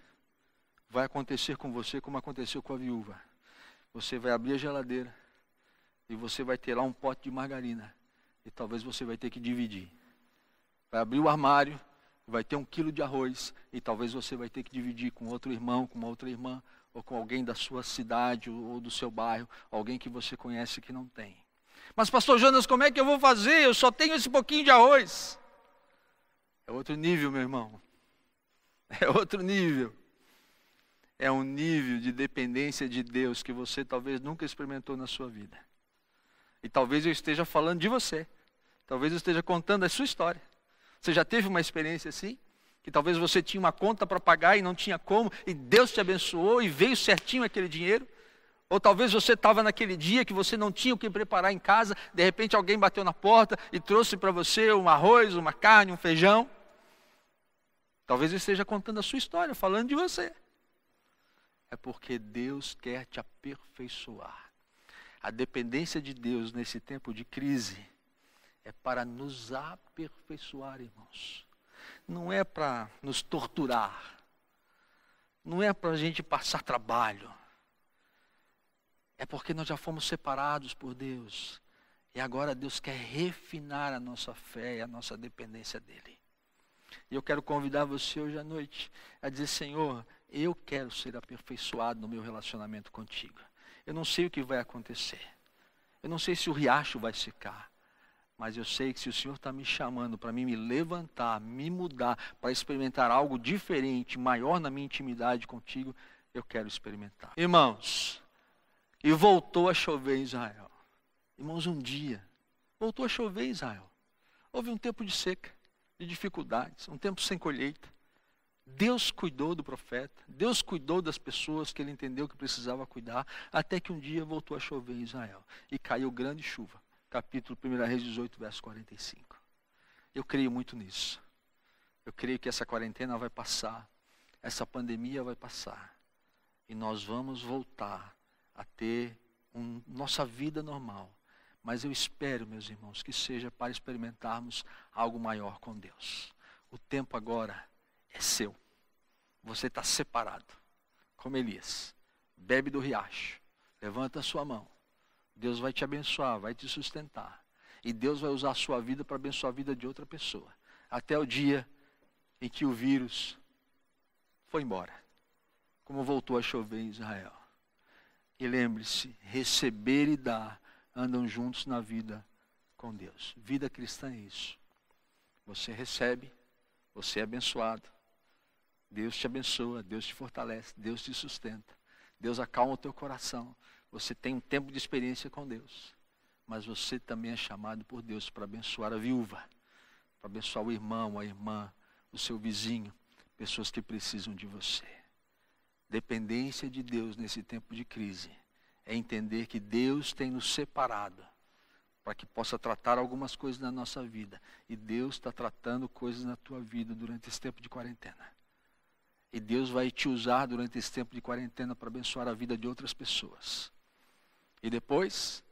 vai 0.89 1.05
acontecer 1.05 1.55
com 1.55 1.71
você 1.71 2.01
como 2.01 2.17
aconteceu 2.17 2.61
com 2.61 2.73
a 2.73 2.77
viúva. 2.77 3.17
Você 3.93 4.19
vai 4.19 4.33
abrir 4.33 4.55
a 4.55 4.57
geladeira 4.57 5.15
e 6.09 6.15
você 6.17 6.43
vai 6.43 6.57
ter 6.57 6.75
lá 6.75 6.83
um 6.83 6.91
pote 6.91 7.23
de 7.23 7.31
margarina. 7.31 7.95
E 8.45 8.51
talvez 8.51 8.83
você 8.83 9.05
vai 9.05 9.15
ter 9.15 9.29
que 9.29 9.39
dividir. 9.39 9.89
Vai 10.91 11.01
abrir 11.01 11.19
o 11.19 11.29
armário, 11.29 11.79
vai 12.27 12.43
ter 12.43 12.55
um 12.55 12.65
quilo 12.65 12.91
de 12.91 13.01
arroz 13.01 13.53
e 13.71 13.79
talvez 13.81 14.13
você 14.13 14.35
vai 14.35 14.49
ter 14.49 14.63
que 14.63 14.71
dividir 14.71 15.11
com 15.11 15.27
outro 15.27 15.51
irmão, 15.51 15.85
com 15.85 15.97
uma 15.97 16.07
outra 16.07 16.29
irmã 16.29 16.61
ou 16.93 17.03
com 17.03 17.15
alguém 17.15 17.43
da 17.43 17.53
sua 17.53 17.83
cidade 17.83 18.49
ou 18.49 18.79
do 18.79 18.89
seu 18.89 19.11
bairro, 19.11 19.47
alguém 19.69 19.97
que 19.97 20.09
você 20.09 20.35
conhece 20.35 20.81
que 20.81 20.91
não 20.91 21.05
tem. 21.07 21.37
Mas, 21.95 22.09
pastor 22.09 22.39
Jonas, 22.39 22.65
como 22.65 22.83
é 22.83 22.91
que 22.91 22.99
eu 22.99 23.05
vou 23.05 23.19
fazer? 23.19 23.63
Eu 23.63 23.73
só 23.73 23.91
tenho 23.91 24.13
esse 24.13 24.29
pouquinho 24.29 24.63
de 24.63 24.71
arroz. 24.71 25.39
É 26.67 26.71
outro 26.71 26.95
nível, 26.95 27.31
meu 27.31 27.41
irmão. 27.41 27.81
É 28.99 29.07
outro 29.07 29.43
nível. 29.43 29.93
É 31.19 31.31
um 31.31 31.43
nível 31.43 31.99
de 31.99 32.11
dependência 32.11 32.89
de 32.89 33.03
Deus 33.03 33.43
que 33.43 33.53
você 33.53 33.85
talvez 33.85 34.19
nunca 34.19 34.45
experimentou 34.45 34.97
na 34.97 35.05
sua 35.05 35.27
vida. 35.27 35.57
E 36.63 36.69
talvez 36.69 37.05
eu 37.05 37.11
esteja 37.11 37.45
falando 37.45 37.79
de 37.79 37.87
você. 37.87 38.25
Talvez 38.87 39.13
eu 39.13 39.17
esteja 39.17 39.43
contando 39.43 39.83
a 39.83 39.89
sua 39.89 40.05
história. 40.05 40.41
Você 41.01 41.13
já 41.13 41.23
teve 41.23 41.47
uma 41.47 41.61
experiência 41.61 42.09
assim? 42.09 42.37
que 42.81 42.91
talvez 42.91 43.17
você 43.17 43.41
tinha 43.41 43.59
uma 43.59 43.71
conta 43.71 44.07
para 44.07 44.19
pagar 44.19 44.57
e 44.57 44.61
não 44.61 44.73
tinha 44.73 44.97
como, 44.97 45.31
e 45.45 45.53
Deus 45.53 45.91
te 45.91 45.99
abençoou 45.99 46.61
e 46.61 46.69
veio 46.69 46.95
certinho 46.95 47.43
aquele 47.43 47.67
dinheiro. 47.67 48.07
Ou 48.69 48.79
talvez 48.79 49.11
você 49.11 49.33
estava 49.33 49.63
naquele 49.63 49.97
dia 49.97 50.23
que 50.23 50.33
você 50.33 50.55
não 50.55 50.71
tinha 50.71 50.93
o 50.93 50.97
que 50.97 51.09
preparar 51.09 51.51
em 51.51 51.59
casa, 51.59 51.95
de 52.13 52.23
repente 52.23 52.55
alguém 52.55 52.77
bateu 52.77 53.03
na 53.03 53.13
porta 53.13 53.57
e 53.71 53.79
trouxe 53.79 54.15
para 54.15 54.31
você 54.31 54.71
um 54.73 54.87
arroz, 54.87 55.35
uma 55.35 55.51
carne, 55.51 55.91
um 55.91 55.97
feijão. 55.97 56.49
Talvez 58.05 58.31
ele 58.31 58.37
esteja 58.37 58.63
contando 58.63 58.99
a 58.99 59.03
sua 59.03 59.17
história, 59.17 59.53
falando 59.55 59.89
de 59.89 59.95
você. 59.95 60.31
É 61.71 61.75
porque 61.75 62.17
Deus 62.17 62.75
quer 62.79 63.05
te 63.05 63.19
aperfeiçoar. 63.19 64.51
A 65.21 65.29
dependência 65.29 66.01
de 66.01 66.13
Deus 66.13 66.53
nesse 66.53 66.79
tempo 66.79 67.13
de 67.13 67.25
crise 67.25 67.77
é 68.69 68.71
para 68.71 69.03
nos 69.03 69.51
aperfeiçoar, 69.51 70.79
irmãos 70.79 71.49
não 72.07 72.33
é 72.33 72.43
para 72.43 72.89
nos 73.01 73.21
torturar, 73.21 74.17
não 75.45 75.61
é 75.61 75.71
para 75.73 75.91
a 75.91 75.97
gente 75.97 76.23
passar 76.23 76.63
trabalho, 76.63 77.31
é 79.17 79.25
porque 79.25 79.53
nós 79.53 79.67
já 79.67 79.77
fomos 79.77 80.05
separados 80.05 80.73
por 80.73 80.95
Deus 80.95 81.61
e 82.15 82.19
agora 82.19 82.55
Deus 82.55 82.79
quer 82.79 82.95
refinar 82.95 83.93
a 83.93 83.99
nossa 83.99 84.33
fé 84.33 84.77
e 84.77 84.81
a 84.81 84.87
nossa 84.87 85.15
dependência 85.15 85.79
dEle. 85.79 86.17
E 87.11 87.15
eu 87.15 87.21
quero 87.21 87.43
convidar 87.43 87.85
você 87.85 88.19
hoje 88.19 88.39
à 88.39 88.43
noite 88.43 88.91
a 89.21 89.29
dizer: 89.29 89.45
Senhor, 89.45 90.03
eu 90.27 90.55
quero 90.55 90.89
ser 90.89 91.15
aperfeiçoado 91.15 91.99
no 91.99 92.07
meu 92.07 92.21
relacionamento 92.21 92.91
contigo. 92.91 93.39
Eu 93.85 93.93
não 93.93 94.03
sei 94.03 94.25
o 94.25 94.29
que 94.29 94.41
vai 94.41 94.57
acontecer. 94.57 95.21
Eu 96.01 96.09
não 96.09 96.17
sei 96.17 96.35
se 96.35 96.49
o 96.49 96.53
riacho 96.53 96.97
vai 96.97 97.13
secar. 97.13 97.68
Mas 98.39 98.55
eu 98.55 98.63
sei 98.63 98.93
que 98.93 98.99
se 99.01 99.09
o 99.09 99.13
Senhor 99.13 99.33
está 99.33 99.51
me 99.51 99.65
chamando 99.65 100.17
para 100.17 100.31
mim 100.31 100.45
me 100.45 100.55
levantar, 100.55 101.41
me 101.41 101.69
mudar, 101.69 102.17
para 102.39 102.49
experimentar 102.49 103.11
algo 103.11 103.37
diferente, 103.37 104.17
maior 104.17 104.61
na 104.61 104.69
minha 104.69 104.85
intimidade 104.85 105.45
contigo, 105.45 105.93
eu 106.33 106.41
quero 106.41 106.65
experimentar. 106.65 107.33
Irmãos, 107.35 108.23
e 109.03 109.11
voltou 109.11 109.67
a 109.67 109.73
chover 109.73 110.15
em 110.15 110.21
Israel. 110.21 110.71
Irmãos, 111.37 111.67
um 111.67 111.77
dia, 111.77 112.23
voltou 112.79 113.03
a 113.03 113.09
chover 113.09 113.43
em 113.43 113.49
Israel. 113.49 113.91
Houve 114.53 114.69
um 114.69 114.77
tempo 114.77 115.03
de 115.03 115.11
seca, 115.11 115.51
de 115.99 116.07
dificuldades, 116.07 116.87
um 116.87 116.97
tempo 116.97 117.21
sem 117.21 117.37
colheita. 117.37 117.89
Deus 118.65 119.11
cuidou 119.11 119.53
do 119.53 119.65
profeta, 119.65 120.23
Deus 120.25 120.61
cuidou 120.61 121.01
das 121.01 121.17
pessoas 121.17 121.73
que 121.73 121.81
ele 121.81 121.91
entendeu 121.91 122.25
que 122.25 122.37
precisava 122.37 122.87
cuidar, 122.87 123.27
até 123.51 123.81
que 123.81 123.91
um 123.91 123.99
dia 123.99 124.23
voltou 124.23 124.55
a 124.55 124.61
chover 124.61 124.93
em 124.93 125.01
Israel 125.01 125.43
e 125.69 125.77
caiu 125.77 126.09
grande 126.09 126.41
chuva 126.41 126.79
capítulo 127.09 127.57
1 127.63 127.85
Reis 127.85 128.03
18, 128.03 128.39
verso 128.39 128.61
45. 128.61 129.41
Eu 130.13 130.23
creio 130.23 130.51
muito 130.51 130.75
nisso. 130.75 131.21
Eu 132.05 132.13
creio 132.13 132.39
que 132.39 132.47
essa 132.47 132.65
quarentena 132.65 133.17
vai 133.17 133.29
passar, 133.29 133.89
essa 134.41 134.65
pandemia 134.65 135.23
vai 135.23 135.35
passar, 135.35 135.95
e 136.67 136.75
nós 136.75 137.03
vamos 137.03 137.41
voltar 137.41 138.15
a 138.53 138.63
ter 138.63 139.17
um, 139.53 139.81
nossa 139.87 140.25
vida 140.25 140.61
normal. 140.61 141.11
Mas 141.61 141.83
eu 141.83 141.91
espero, 141.91 142.47
meus 142.47 142.69
irmãos, 142.69 143.03
que 143.03 143.11
seja 143.11 143.51
para 143.51 143.71
experimentarmos 143.71 144.63
algo 144.91 145.19
maior 145.19 145.59
com 145.59 145.77
Deus. 145.77 146.33
O 146.71 146.77
tempo 146.77 147.17
agora 147.17 147.67
é 148.11 148.21
seu. 148.21 148.55
Você 149.43 149.67
está 149.67 149.83
separado, 149.83 150.53
como 151.17 151.37
Elias. 151.37 151.93
Bebe 152.35 152.69
do 152.69 152.79
riacho, 152.79 153.41
levanta 153.81 154.19
a 154.19 154.23
sua 154.23 154.45
mão 154.45 154.67
Deus 155.39 155.57
vai 155.57 155.71
te 155.71 155.83
abençoar, 155.83 156.37
vai 156.39 156.53
te 156.53 156.67
sustentar. 156.67 157.43
E 157.83 157.93
Deus 157.93 158.19
vai 158.19 158.29
usar 158.29 158.51
a 158.51 158.55
sua 158.55 158.81
vida 158.81 159.05
para 159.05 159.15
abençoar 159.15 159.53
a 159.53 159.55
vida 159.55 159.73
de 159.73 159.87
outra 159.87 160.05
pessoa. 160.05 160.53
Até 160.91 161.17
o 161.17 161.25
dia 161.25 161.65
em 162.41 162.49
que 162.49 162.65
o 162.65 162.73
vírus 162.73 163.37
foi 164.47 164.63
embora. 164.63 164.93
Como 165.85 166.03
voltou 166.03 166.37
a 166.37 166.41
chover 166.41 166.79
em 166.79 166.89
Israel. 166.89 167.31
E 168.37 168.47
lembre-se, 168.47 169.15
receber 169.21 170.09
e 170.09 170.17
dar 170.17 170.61
andam 170.93 171.25
juntos 171.25 171.65
na 171.65 171.79
vida 171.79 172.25
com 172.75 172.93
Deus. 172.93 173.33
Vida 173.37 173.69
cristã 173.69 174.11
é 174.11 174.17
isso. 174.17 174.57
Você 175.45 175.71
recebe, 175.71 176.31
você 176.93 177.21
é 177.21 177.23
abençoado. 177.23 177.89
Deus 178.91 179.15
te 179.15 179.25
abençoa, 179.25 179.81
Deus 179.81 180.05
te 180.05 180.13
fortalece, 180.13 180.73
Deus 180.75 181.01
te 181.01 181.13
sustenta. 181.13 181.77
Deus 182.19 182.39
acalma 182.39 182.73
o 182.73 182.77
teu 182.77 182.91
coração. 182.91 183.55
Você 183.91 184.13
tem 184.13 184.35
um 184.35 184.39
tempo 184.39 184.71
de 184.71 184.77
experiência 184.77 185.29
com 185.29 185.47
Deus. 185.47 185.93
Mas 186.45 186.65
você 186.65 186.99
também 186.99 187.31
é 187.31 187.35
chamado 187.35 187.85
por 187.85 188.01
Deus 188.01 188.29
para 188.29 188.43
abençoar 188.43 188.91
a 188.93 188.97
viúva, 188.97 189.43
para 190.19 190.29
abençoar 190.29 190.65
o 190.65 190.71
irmão, 190.71 191.19
a 191.19 191.25
irmã, 191.25 191.71
o 192.11 192.17
seu 192.17 192.37
vizinho, 192.37 192.93
pessoas 193.37 193.69
que 193.69 193.81
precisam 193.81 194.33
de 194.33 194.47
você. 194.47 194.87
Dependência 195.89 196.69
de 196.69 196.83
Deus 196.83 197.17
nesse 197.17 197.43
tempo 197.43 197.73
de 197.73 197.85
crise 197.85 198.31
é 198.85 198.95
entender 198.95 199.45
que 199.45 199.59
Deus 199.59 200.13
tem 200.13 200.31
nos 200.31 200.53
separado 200.53 201.23
para 202.03 202.15
que 202.15 202.25
possa 202.25 202.57
tratar 202.57 202.97
algumas 202.97 203.35
coisas 203.35 203.61
na 203.61 203.71
nossa 203.71 204.03
vida. 204.03 204.41
E 204.67 204.75
Deus 204.75 205.15
está 205.15 205.31
tratando 205.31 205.87
coisas 205.87 206.23
na 206.23 206.35
tua 206.35 206.59
vida 206.59 206.95
durante 206.95 207.29
esse 207.29 207.39
tempo 207.39 207.61
de 207.61 207.69
quarentena. 207.69 208.33
E 209.31 209.39
Deus 209.39 209.69
vai 209.69 209.91
te 209.91 210.09
usar 210.09 210.47
durante 210.47 210.79
esse 210.79 210.91
tempo 210.91 211.13
de 211.13 211.21
quarentena 211.21 211.75
para 211.75 211.87
abençoar 211.87 212.27
a 212.27 212.33
vida 212.33 212.57
de 212.57 212.67
outras 212.67 212.93
pessoas. 212.93 213.71
E 214.61 214.69
depois, 214.69 215.43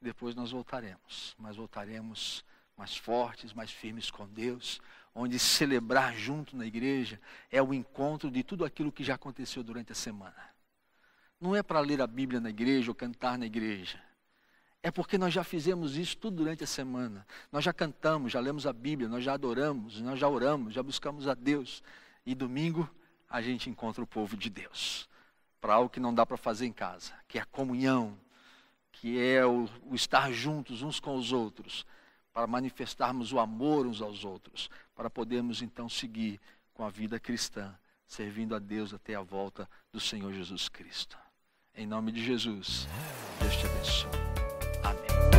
depois 0.00 0.34
nós 0.34 0.50
voltaremos. 0.50 1.34
Mas 1.38 1.56
voltaremos 1.56 2.44
mais 2.76 2.96
fortes, 2.96 3.52
mais 3.52 3.70
firmes 3.70 4.10
com 4.10 4.26
Deus, 4.26 4.80
onde 5.14 5.38
celebrar 5.38 6.16
junto 6.16 6.56
na 6.56 6.64
igreja 6.64 7.20
é 7.50 7.60
o 7.60 7.74
encontro 7.74 8.30
de 8.30 8.44
tudo 8.44 8.64
aquilo 8.64 8.92
que 8.92 9.02
já 9.02 9.16
aconteceu 9.16 9.62
durante 9.64 9.90
a 9.90 9.94
semana. 9.94 10.36
Não 11.40 11.54
é 11.54 11.62
para 11.62 11.80
ler 11.80 12.00
a 12.00 12.06
Bíblia 12.06 12.40
na 12.40 12.50
igreja 12.50 12.90
ou 12.90 12.94
cantar 12.94 13.36
na 13.36 13.46
igreja. 13.46 14.00
É 14.80 14.90
porque 14.92 15.18
nós 15.18 15.34
já 15.34 15.42
fizemos 15.42 15.96
isso 15.96 16.16
tudo 16.16 16.36
durante 16.36 16.62
a 16.62 16.66
semana. 16.66 17.26
Nós 17.50 17.64
já 17.64 17.72
cantamos, 17.72 18.32
já 18.32 18.40
lemos 18.40 18.66
a 18.66 18.72
Bíblia, 18.72 19.08
nós 19.08 19.24
já 19.24 19.34
adoramos, 19.34 20.00
nós 20.00 20.18
já 20.18 20.28
oramos, 20.28 20.72
já 20.72 20.82
buscamos 20.82 21.26
a 21.26 21.34
Deus. 21.34 21.82
E 22.24 22.34
domingo 22.34 22.88
a 23.28 23.42
gente 23.42 23.68
encontra 23.68 24.02
o 24.02 24.06
povo 24.06 24.36
de 24.36 24.48
Deus. 24.48 25.08
Para 25.60 25.74
algo 25.74 25.90
que 25.90 25.98
não 25.98 26.14
dá 26.14 26.24
para 26.24 26.36
fazer 26.36 26.66
em 26.66 26.72
casa, 26.72 27.12
que 27.26 27.38
é 27.38 27.42
a 27.42 27.46
comunhão, 27.46 28.16
que 29.00 29.20
é 29.20 29.44
o, 29.44 29.68
o 29.86 29.94
estar 29.94 30.32
juntos 30.32 30.82
uns 30.82 30.98
com 31.00 31.16
os 31.16 31.32
outros, 31.32 31.86
para 32.32 32.46
manifestarmos 32.46 33.32
o 33.32 33.38
amor 33.38 33.86
uns 33.86 34.00
aos 34.00 34.24
outros, 34.24 34.68
para 34.94 35.08
podermos 35.08 35.62
então 35.62 35.88
seguir 35.88 36.40
com 36.74 36.84
a 36.84 36.90
vida 36.90 37.18
cristã, 37.18 37.74
servindo 38.06 38.54
a 38.54 38.58
Deus 38.58 38.94
até 38.94 39.14
a 39.14 39.22
volta 39.22 39.68
do 39.92 40.00
Senhor 40.00 40.32
Jesus 40.32 40.68
Cristo. 40.68 41.18
Em 41.74 41.86
nome 41.86 42.12
de 42.12 42.24
Jesus, 42.24 42.88
Deus 43.40 43.56
te 43.56 43.66
abençoe. 43.66 44.10
Amém. 44.82 45.37